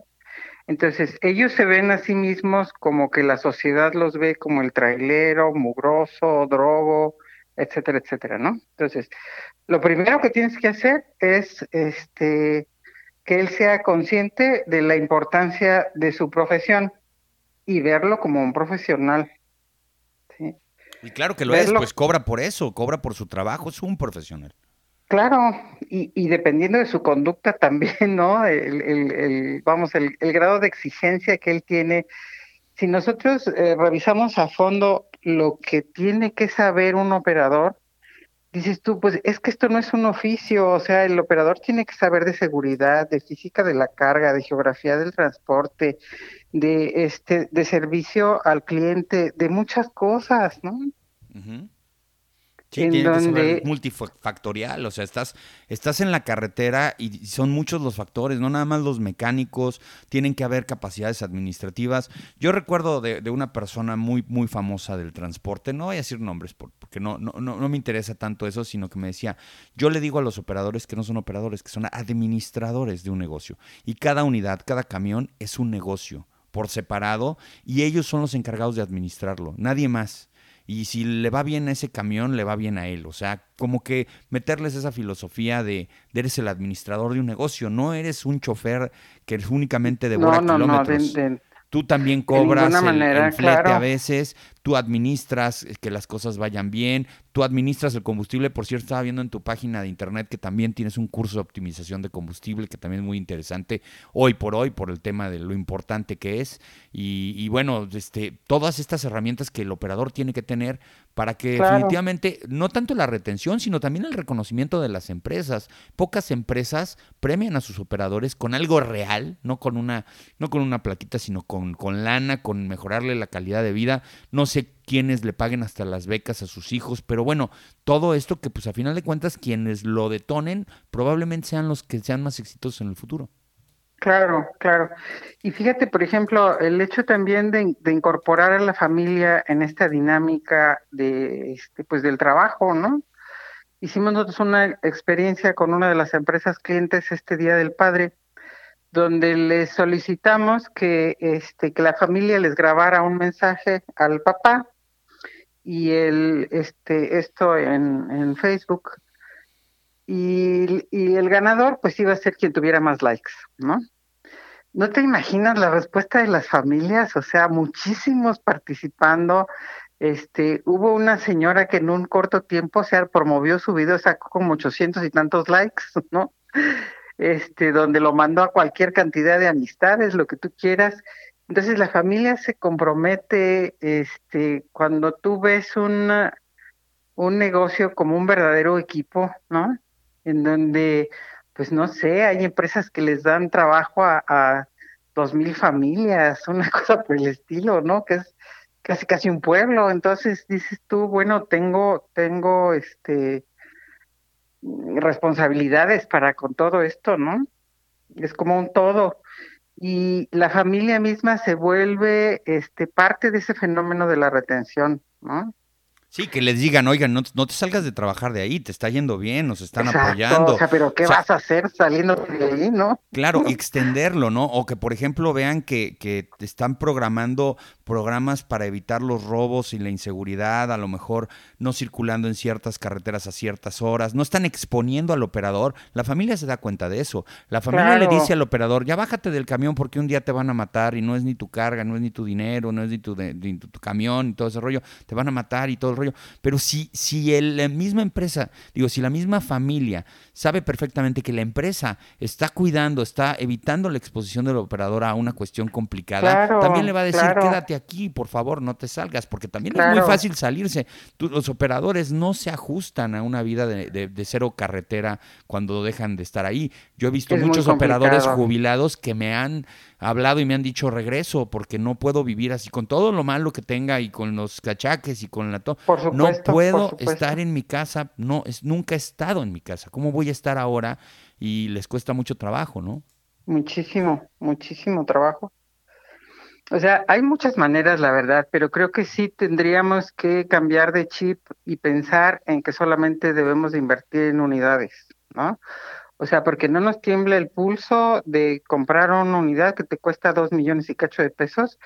Entonces, 0.67 1.17
ellos 1.23 1.53
se 1.53 1.65
ven 1.65 1.91
a 1.91 1.99
sí 1.99 2.15
mismos 2.15 2.73
como 2.75 3.11
que 3.11 3.23
la 3.23 3.39
sociedad 3.39 3.95
los 3.95 4.19
ve 4.19 4.35
como 4.35 4.61
el 4.61 4.73
trailero, 4.73 5.55
mugroso, 5.55 6.47
drogo, 6.47 7.17
etcétera, 7.57 7.99
etcétera, 7.99 8.39
¿no? 8.39 8.61
Entonces, 8.71 9.09
lo 9.67 9.81
primero 9.81 10.21
que 10.21 10.31
tienes 10.31 10.59
que 10.59 10.69
hacer 10.69 11.05
es 11.19 11.67
este 11.73 12.67
que 13.25 13.41
él 13.41 13.49
sea 13.49 13.83
consciente 13.83 14.65
de 14.67 14.81
la 14.81 14.97
importancia 14.97 15.89
de 15.95 16.13
su 16.13 16.31
profesión 16.31 16.93
y 17.67 17.83
verlo 17.83 18.21
como 18.21 18.43
un 18.43 18.55
profesional, 18.55 19.31
y 21.03 21.11
claro 21.11 21.37
que 21.37 21.45
lo 21.45 21.55
es, 21.55 21.73
pues 21.73 21.93
cobra 21.93 22.25
por 22.25 22.41
eso, 22.41 22.73
cobra 22.73 23.01
por 23.01 23.15
su 23.15 23.27
trabajo, 23.27 23.69
es 23.69 23.83
un 23.83 23.97
profesional. 23.97 24.55
Claro, 25.09 25.39
y, 25.89 26.13
y 26.15 26.29
dependiendo 26.29 26.79
de 26.79 26.87
su 26.87 27.03
conducta 27.03 27.55
también, 27.55 28.17
¿no? 28.17 28.45
El, 28.45 28.83
el, 28.83 29.63
vamos, 29.63 29.95
el, 29.95 30.17
grado 30.21 30.61
de 30.61 30.69
exigencia 30.69 31.39
que 31.39 31.51
él 31.51 31.63
tiene. 31.63 32.07
Si 32.77 32.87
nosotros 32.87 33.49
eh, 33.49 33.75
revisamos 33.77 34.39
a 34.39 34.49
fondo 34.49 35.09
lo 35.23 35.59
que 35.61 35.83
tiene 35.83 36.33
que 36.33 36.49
saber 36.49 36.95
un 36.95 37.13
operador, 37.13 37.77
dices 38.53 38.81
tú, 38.83 39.01
pues 39.01 39.21
es 39.25 39.41
que 39.41 39.51
esto 39.51 39.69
no 39.69 39.79
es 39.79 39.93
un 39.93 40.07
oficio, 40.07 40.71
o 40.71 40.81
sea, 40.81 41.05
el 41.05 41.19
operador 41.19 41.61
tiene 41.61 41.85
que 41.85 41.95
saber 41.95 42.25
de 42.25 42.35
seguridad, 42.35 43.09
de 43.09 43.21
física 43.21 43.63
de 43.63 43.75
la 43.75 43.89
carga, 43.89 44.33
de 44.33 44.43
geografía 44.43 44.97
del 44.97 45.13
transporte, 45.13 45.99
de 46.53 47.05
este, 47.05 47.49
de 47.51 47.65
servicio 47.65 48.45
al 48.47 48.65
cliente, 48.65 49.33
de 49.37 49.49
muchas 49.49 49.89
cosas, 49.91 50.61
¿no? 50.63 50.79
Sí, 52.71 52.87
tiene 52.91 53.11
que 53.11 53.21
ser 53.21 53.63
multifactorial, 53.65 54.85
o 54.85 54.91
sea, 54.91 55.03
estás, 55.03 55.35
estás 55.69 56.03
en 56.03 56.11
la 56.11 56.23
carretera 56.23 56.95
y 56.99 57.25
son 57.25 57.51
muchos 57.51 57.81
los 57.81 57.95
factores, 57.95 58.41
no 58.41 58.51
nada 58.51 58.67
más 58.67 58.83
los 58.83 59.01
mecánicos, 59.01 59.81
tienen 60.11 60.35
que 60.35 60.45
haber 60.45 60.67
capacidades 60.67 61.23
administrativas. 61.23 62.11
Yo 62.39 62.53
recuerdo 62.53 63.01
de, 63.01 63.31
una 63.31 63.55
persona 63.55 63.97
muy, 63.97 64.23
muy 64.29 64.49
famosa 64.49 64.99
del 64.99 65.15
transporte, 65.15 65.73
no 65.73 65.87
voy 65.87 65.97
a 65.97 66.01
decir 66.01 66.21
nombres 66.21 66.53
porque 66.53 67.01
no, 67.01 67.17
no, 67.17 67.33
no, 67.41 67.69
me 67.71 67.77
interesa 67.79 68.15
tanto 68.15 68.47
eso, 68.47 68.65
sino 68.65 68.91
que 68.91 68.99
me 68.99 69.07
decía, 69.07 69.39
yo 69.75 69.89
le 69.89 70.01
digo 70.01 70.19
a 70.19 70.23
los 70.23 70.37
operadores 70.37 70.87
que 70.87 70.97
no 70.97 71.05
son 71.05 71.17
operadores, 71.17 71.63
que 71.63 71.71
son 71.71 71.87
administradores 71.91 73.03
de 73.03 73.09
un 73.09 73.19
negocio. 73.19 73.57
Y 73.87 73.95
cada 73.95 74.25
unidad, 74.25 74.61
cada 74.67 74.83
camión 74.83 75.31
es 75.39 75.59
un 75.59 75.71
negocio 75.71 76.27
por 76.51 76.69
separado 76.69 77.39
y 77.65 77.85
ellos 77.85 78.07
son 78.07 78.21
los 78.21 78.35
encargados 78.35 78.77
de 78.77 78.83
administrarlo, 78.83 79.55
nadie 79.57 79.89
más 79.89 80.29
y 80.69 80.85
si 80.85 81.03
le 81.03 81.31
va 81.31 81.43
bien 81.43 81.67
a 81.67 81.73
ese 81.73 81.89
camión, 81.89 82.37
le 82.37 82.45
va 82.45 82.55
bien 82.55 82.77
a 82.77 82.89
él. 82.89 83.07
O 83.07 83.13
sea, 83.15 83.43
como 83.57 83.83
que 83.83 84.07
meterles 84.29 84.75
esa 84.75 84.93
filosofía 84.93 85.63
de, 85.63 85.89
eres 86.13 86.39
el 86.39 86.47
administrador 86.47 87.15
de 87.15 87.21
un 87.21 87.27
negocio, 87.27 87.71
no 87.71 87.95
eres 87.95 88.27
un 88.27 88.39
chofer 88.39 88.93
que 89.25 89.41
únicamente 89.49 90.11
devora 90.11 90.43
no, 90.43 90.59
no, 90.59 90.67
kilómetros. 90.67 91.17
No, 91.17 91.39
Tú 91.71 91.85
también 91.85 92.23
cobras 92.23 92.73
el, 92.73 93.33
flete 93.33 93.71
a 93.71 93.79
veces, 93.79 94.37
tú 94.63 94.77
administras 94.77 95.67
que 95.81 95.91
las 95.91 96.07
cosas 96.07 96.39
vayan 96.39 96.71
bien, 96.71 97.07
tú 97.39 97.45
administras 97.45 97.95
el 97.95 98.03
combustible. 98.03 98.51
Por 98.51 98.67
cierto, 98.67 98.87
estaba 98.87 99.03
viendo 99.03 99.23
en 99.23 99.31
tu 99.31 99.41
página 99.41 99.81
de 99.81 99.87
internet 99.87 100.27
que 100.29 100.39
también 100.39 100.75
tienes 100.75 100.99
un 100.99 101.07
curso 101.07 101.37
de 101.37 101.43
optimización 101.43 102.03
de 102.03 102.11
combustible 102.11 102.67
que 102.67 102.79
también 102.79 103.03
es 103.03 103.07
muy 103.07 103.17
interesante 103.17 103.81
hoy 104.13 104.35
por 104.35 104.57
hoy 104.57 104.71
por 104.71 104.91
el 104.91 105.01
tema 105.01 105.31
de 105.31 105.39
lo 105.39 105.55
importante 105.55 106.17
que 106.17 106.41
es. 106.41 106.61
Y, 106.93 107.49
bueno, 107.49 107.89
este, 107.93 108.33
todas 108.49 108.81
estas 108.81 109.05
herramientas 109.05 109.53
que 109.53 109.63
el 109.63 109.71
operador 109.71 110.11
tiene 110.11 110.33
que 110.33 110.43
tener 110.43 110.81
para 111.15 111.35
que 111.35 111.61
definitivamente, 111.61 112.41
no 112.49 112.69
tanto 112.71 112.97
la 112.97 113.07
retención, 113.07 113.61
sino 113.61 113.79
también 113.79 114.05
el 114.05 114.15
reconocimiento 114.15 114.81
de 114.81 114.89
las 114.89 115.09
empresas. 115.09 115.69
Pocas 115.95 116.33
empresas 116.33 116.99
premian 117.21 117.55
a 117.55 117.61
sus 117.61 117.79
operadores 117.79 118.35
con 118.35 118.53
algo 118.53 118.81
real, 118.81 119.39
no 119.45 119.61
con 119.61 119.77
una, 119.77 120.07
no 120.41 120.51
con 120.51 120.61
una 120.61 120.83
plaquita, 120.83 121.21
sino 121.21 121.43
con, 121.43 121.75
con 121.75 122.03
lana, 122.03 122.43
con 122.43 122.67
mejorarle 122.67 123.15
la 123.15 123.29
calidad 123.29 123.63
de 123.63 123.73
vida. 123.73 124.03
No 124.33 124.45
sé 124.45 124.78
quiénes 124.89 125.25
le 125.25 125.35
paguen 125.35 125.63
hasta 125.63 125.85
las 125.85 126.07
becas 126.07 126.43
a 126.43 126.47
sus 126.47 126.73
hijos, 126.73 127.03
pero 127.03 127.23
bueno, 127.23 127.51
todo 127.85 128.15
esto 128.15 128.41
que 128.41 128.49
pues 128.49 128.67
a 128.67 128.73
final 128.73 128.95
de 128.95 129.03
cuentas 129.03 129.37
quienes 129.37 129.85
lo 129.85 130.09
detonen 130.09 130.67
probablemente 130.91 131.49
sean 131.49 131.69
los 131.69 131.83
que 131.83 132.01
sean 132.01 132.23
más 132.23 132.41
exitosos 132.41 132.81
en 132.81 132.89
el 132.89 132.97
futuro. 132.97 133.29
Claro, 134.01 134.49
claro. 134.59 134.91
Y 135.43 135.51
fíjate, 135.51 135.89
por 135.89 136.03
ejemplo, 136.03 136.59
el 136.61 136.81
hecho 136.81 137.05
también 137.05 137.51
de, 137.51 137.75
incorporar 137.91 138.53
a 138.53 138.61
la 138.61 138.73
familia 138.73 139.45
en 139.47 139.61
esta 139.61 139.89
dinámica 139.89 140.81
de, 140.93 141.53
este, 141.53 141.85
pues, 141.85 142.03
del 142.03 142.17
trabajo, 142.17 142.75
¿no? 142.75 143.03
Hicimos 143.81 144.13
nosotros 144.13 144.41
una 144.41 144.67
experiencia 144.83 145.55
con 145.55 145.75
una 145.75 145.89
de 145.89 145.97
las 145.97 146.15
empresas 146.15 146.59
clientes 146.61 147.11
este 147.11 147.37
Día 147.37 147.57
del 147.57 147.73
Padre, 147.73 148.13
donde 148.93 149.37
les 149.37 149.71
solicitamos 149.71 150.71
que, 150.71 151.17
este, 151.21 151.73
que 151.73 151.83
la 151.83 151.95
familia 151.95 152.39
les 152.39 152.55
grabara 152.55 153.03
un 153.03 153.17
mensaje 153.17 153.83
al 153.97 154.23
papá 154.23 154.69
y 155.69 155.91
el, 155.91 156.49
este, 156.51 157.19
esto 157.19 157.55
en, 157.55 158.11
en 158.11 158.37
Facebook 158.37 158.93
y, 160.07 160.87
el 160.91 161.29
ganador 161.29 161.79
pues 161.83 162.01
iba 162.01 162.11
a 162.15 162.17
ser 162.17 162.37
quien 162.37 162.55
tuviera 162.55 162.81
más 162.81 163.03
likes, 163.03 163.33
¿no? 163.59 163.79
No 164.73 164.89
te 164.89 165.03
imaginas 165.03 165.59
la 165.59 165.71
respuesta 165.71 166.23
de 166.23 166.29
las 166.29 166.49
familias, 166.49 167.15
o 167.17 167.21
sea, 167.21 167.49
muchísimos 167.49 168.39
participando. 168.39 169.47
Este, 169.99 170.63
hubo 170.65 170.95
una 170.95 171.19
señora 171.19 171.67
que 171.67 171.77
en 171.77 171.91
un 171.91 172.07
corto 172.07 172.41
tiempo 172.41 172.83
se 172.83 173.05
promovió 173.05 173.59
su 173.59 173.75
video, 173.75 173.99
sacó 173.99 174.31
como 174.31 174.55
ochocientos 174.55 175.05
y 175.05 175.11
tantos 175.11 175.51
likes, 175.51 175.85
¿no? 176.11 176.33
Este, 177.19 177.73
donde 177.73 178.01
lo 178.01 178.15
mandó 178.15 178.43
a 178.43 178.53
cualquier 178.53 178.95
cantidad 178.95 179.39
de 179.39 179.49
amistades, 179.49 180.15
lo 180.15 180.27
que 180.27 180.37
tú 180.37 180.51
quieras. 180.59 180.97
Entonces 181.49 181.79
la 181.79 181.89
familia 181.89 182.37
se 182.37 182.55
compromete, 182.55 183.77
este, 183.81 184.67
cuando 184.73 185.13
tú 185.13 185.41
ves 185.41 185.77
un 185.77 187.39
negocio 187.39 187.95
como 187.95 188.17
un 188.17 188.27
verdadero 188.27 188.79
equipo, 188.79 189.31
¿no? 189.49 189.79
en 190.29 190.45
donde, 190.45 191.09
pues 191.55 191.73
no 191.73 191.89
sé, 191.89 192.25
hay 192.25 192.45
empresas 192.45 192.91
que 192.91 193.01
les 193.01 193.23
dan 193.23 193.51
trabajo 193.51 194.05
a, 194.05 194.69
dos 195.15 195.35
mil 195.35 195.57
familias, 195.57 196.47
una 196.47 196.71
cosa 196.71 197.03
por 197.03 197.17
el 197.17 197.27
estilo, 197.27 197.81
¿no? 197.81 198.05
Que 198.05 198.15
es 198.15 198.37
casi 198.83 199.05
casi 199.05 199.29
un 199.29 199.41
pueblo. 199.41 199.91
Entonces 199.91 200.47
dices 200.49 200.81
tú, 200.87 201.09
bueno, 201.09 201.43
tengo, 201.45 202.09
tengo 202.13 202.73
este 202.73 203.45
responsabilidades 204.63 206.07
para 206.07 206.35
con 206.35 206.55
todo 206.55 206.83
esto, 206.83 207.17
¿no? 207.17 207.47
Es 208.15 208.33
como 208.33 208.61
un 208.61 208.73
todo. 208.73 209.21
Y 209.81 210.29
la 210.33 210.51
familia 210.51 210.99
misma 210.99 211.39
se 211.39 211.55
vuelve 211.55 212.43
este 212.47 212.87
parte 212.87 213.31
de 213.31 213.39
ese 213.39 213.55
fenómeno 213.55 214.09
de 214.09 214.17
la 214.17 214.29
retención, 214.29 215.01
¿no? 215.21 215.55
Sí, 216.11 216.27
que 216.27 216.41
les 216.41 216.59
digan, 216.59 216.89
oigan, 216.89 217.13
no, 217.13 217.23
te 217.23 217.53
salgas 217.53 217.85
de 217.85 217.93
trabajar 217.93 218.33
de 218.33 218.41
ahí, 218.41 218.61
te 218.61 218.73
está 218.73 218.89
yendo 218.89 219.19
bien, 219.19 219.47
nos 219.47 219.61
están 219.61 219.89
apoyando. 219.89 220.55
O 220.55 220.59
sea, 220.59 220.69
pero 220.69 220.95
¿qué 220.95 221.07
vas 221.07 221.29
a 221.31 221.35
hacer 221.35 221.69
saliendo 221.69 222.17
de 222.17 222.45
ahí, 222.45 222.71
no? 222.71 222.99
Claro, 223.13 223.43
extenderlo, 223.47 224.31
¿no? 224.31 224.45
O 224.47 224.65
que, 224.65 224.75
por 224.75 224.95
ejemplo, 224.95 225.35
vean 225.35 225.61
que, 225.61 225.99
que 225.99 226.31
están 226.41 226.79
programando 226.79 227.59
programas 227.89 228.43
para 228.43 228.67
evitar 228.67 229.01
los 229.01 229.25
robos 229.25 229.73
y 229.73 229.79
la 229.79 229.89
inseguridad, 229.89 230.71
a 230.71 230.77
lo 230.77 230.89
mejor 230.89 231.29
no 231.59 231.73
circulando 231.73 232.29
en 232.29 232.35
ciertas 232.35 232.79
carreteras 232.79 233.27
a 233.27 233.33
ciertas 233.33 233.81
horas, 233.81 234.15
no 234.15 234.23
están 234.23 234.45
exponiendo 234.45 235.15
al 235.15 235.23
operador. 235.23 235.75
La 235.95 236.05
familia 236.05 236.37
se 236.37 236.45
da 236.45 236.59
cuenta 236.59 236.91
de 236.91 237.01
eso. 237.01 237.25
La 237.49 237.63
familia 237.63 237.99
le 237.99 238.07
dice 238.07 238.35
al 238.35 238.43
operador, 238.43 238.85
ya 238.85 238.95
bájate 238.95 239.31
del 239.31 239.47
camión 239.47 239.75
porque 239.75 239.99
un 239.99 240.07
día 240.07 240.21
te 240.21 240.33
van 240.33 240.51
a 240.51 240.55
matar 240.55 240.97
y 240.97 241.01
no 241.01 241.17
es 241.17 241.25
ni 241.25 241.35
tu 241.35 241.49
carga, 241.49 241.83
no 241.83 241.97
es 241.97 242.03
ni 242.03 242.11
tu 242.11 242.27
dinero, 242.27 242.73
no 242.73 242.83
es 242.83 242.91
ni 242.91 242.99
tu, 242.99 243.17
tu, 243.17 243.81
camión 243.81 244.29
y 244.29 244.33
todo 244.35 244.49
ese 244.49 244.61
rollo, 244.61 244.83
te 245.07 245.15
van 245.15 245.29
a 245.29 245.31
matar 245.31 245.71
y 245.71 245.79
todo 245.79 245.93
el 245.93 245.97
rollo. 245.97 246.13
Pero 246.43 246.59
si, 246.59 246.91
si 246.93 247.35
el, 247.35 247.57
la 247.57 247.69
misma 247.69 248.03
empresa, 248.03 248.51
digo, 248.75 248.91
si 248.91 249.01
la 249.01 249.09
misma 249.09 249.41
familia 249.41 250.05
sabe 250.35 250.61
perfectamente 250.61 251.23
que 251.23 251.33
la 251.33 251.41
empresa 251.41 251.99
está 252.21 252.51
cuidando, 252.51 253.01
está 253.01 253.35
evitando 253.39 253.89
la 253.89 253.97
exposición 253.97 254.45
del 254.45 254.59
operador 254.59 255.05
a 255.05 255.15
una 255.15 255.33
cuestión 255.33 255.69
complicada, 255.69 256.61
también 256.61 256.85
le 256.85 256.93
va 256.93 257.01
a 257.01 257.05
decir, 257.05 257.23
quédate 257.41 257.78
aquí, 257.79 258.09
por 258.09 258.29
favor, 258.29 258.63
no 258.63 258.77
te 258.77 258.89
salgas, 258.89 259.27
porque 259.27 259.49
también 259.49 259.79
es 259.79 259.87
muy 259.89 260.01
fácil 260.01 260.35
salirse. 260.35 260.87
los 261.19 261.49
operadores 261.49 262.13
no 262.13 262.35
se 262.35 262.51
ajustan 262.51 263.15
a 263.15 263.23
una 263.23 263.43
vida 263.43 263.67
de, 263.67 264.25
cero 264.25 264.55
carretera 264.57 265.21
cuando 265.47 265.83
dejan 265.83 266.17
de 266.17 266.23
estar 266.23 266.45
ahí. 266.47 266.73
Yo 266.97 267.09
he 267.09 267.11
visto 267.11 267.37
muchos 267.37 267.69
operadores 267.69 268.27
jubilados 268.27 268.97
que 268.97 269.15
me 269.15 269.35
han 269.35 269.67
hablado 269.99 270.41
y 270.41 270.45
me 270.45 270.55
han 270.55 270.63
dicho 270.63 270.91
regreso 270.91 271.47
porque 271.47 271.79
no 271.79 271.97
puedo 271.97 272.25
vivir 272.25 272.53
así 272.53 272.71
con 272.71 272.87
todo 272.87 273.13
lo 273.13 273.25
malo 273.25 273.53
que 273.53 273.63
tenga 273.63 274.01
y 274.01 274.11
con 274.11 274.37
los 274.37 274.61
cachaques 274.61 275.23
y 275.23 275.29
con 275.29 275.51
la 275.51 275.61
to 275.61 275.77
no 276.13 276.31
puedo 276.45 276.97
estar 276.99 277.39
en 277.39 277.53
mi 277.53 277.63
casa, 277.63 278.13
no 278.17 278.43
es 278.47 278.63
nunca 278.63 278.95
he 278.95 278.99
estado 278.99 279.43
en 279.43 279.53
mi 279.53 279.61
casa. 279.61 279.91
¿Cómo 279.91 280.13
voy 280.13 280.29
a 280.29 280.33
estar 280.33 280.59
ahora? 280.59 280.99
Y 281.41 281.69
les 281.69 281.89
cuesta 281.89 282.13
mucho 282.13 282.37
trabajo, 282.37 282.83
¿no? 282.83 283.03
Muchísimo, 283.47 284.29
muchísimo 284.41 285.05
trabajo. 285.05 285.53
O 286.71 286.79
sea, 286.79 287.05
hay 287.09 287.23
muchas 287.23 287.57
maneras, 287.57 287.99
la 287.99 288.11
verdad, 288.11 288.47
pero 288.51 288.71
creo 288.71 288.93
que 288.93 289.07
sí 289.07 289.29
tendríamos 289.31 290.13
que 290.13 290.47
cambiar 290.49 290.93
de 290.93 291.09
chip 291.09 291.41
y 291.65 291.77
pensar 291.77 292.43
en 292.45 292.63
que 292.63 292.73
solamente 292.73 293.33
debemos 293.33 293.73
de 293.73 293.79
invertir 293.79 294.25
en 294.25 294.41
unidades, 294.41 295.07
¿no? 295.35 295.59
O 296.19 296.27
sea, 296.27 296.45
porque 296.45 296.69
no 296.69 296.81
nos 296.81 297.01
tiembla 297.01 297.37
el 297.39 297.49
pulso 297.49 298.23
de 298.27 298.63
comprar 298.67 299.11
una 299.11 299.39
unidad 299.39 299.75
que 299.75 299.85
te 299.85 299.97
cuesta 299.97 300.33
dos 300.33 300.53
millones 300.53 300.91
y 300.91 300.95
cacho 300.95 301.23
de 301.23 301.31
pesos, 301.31 301.79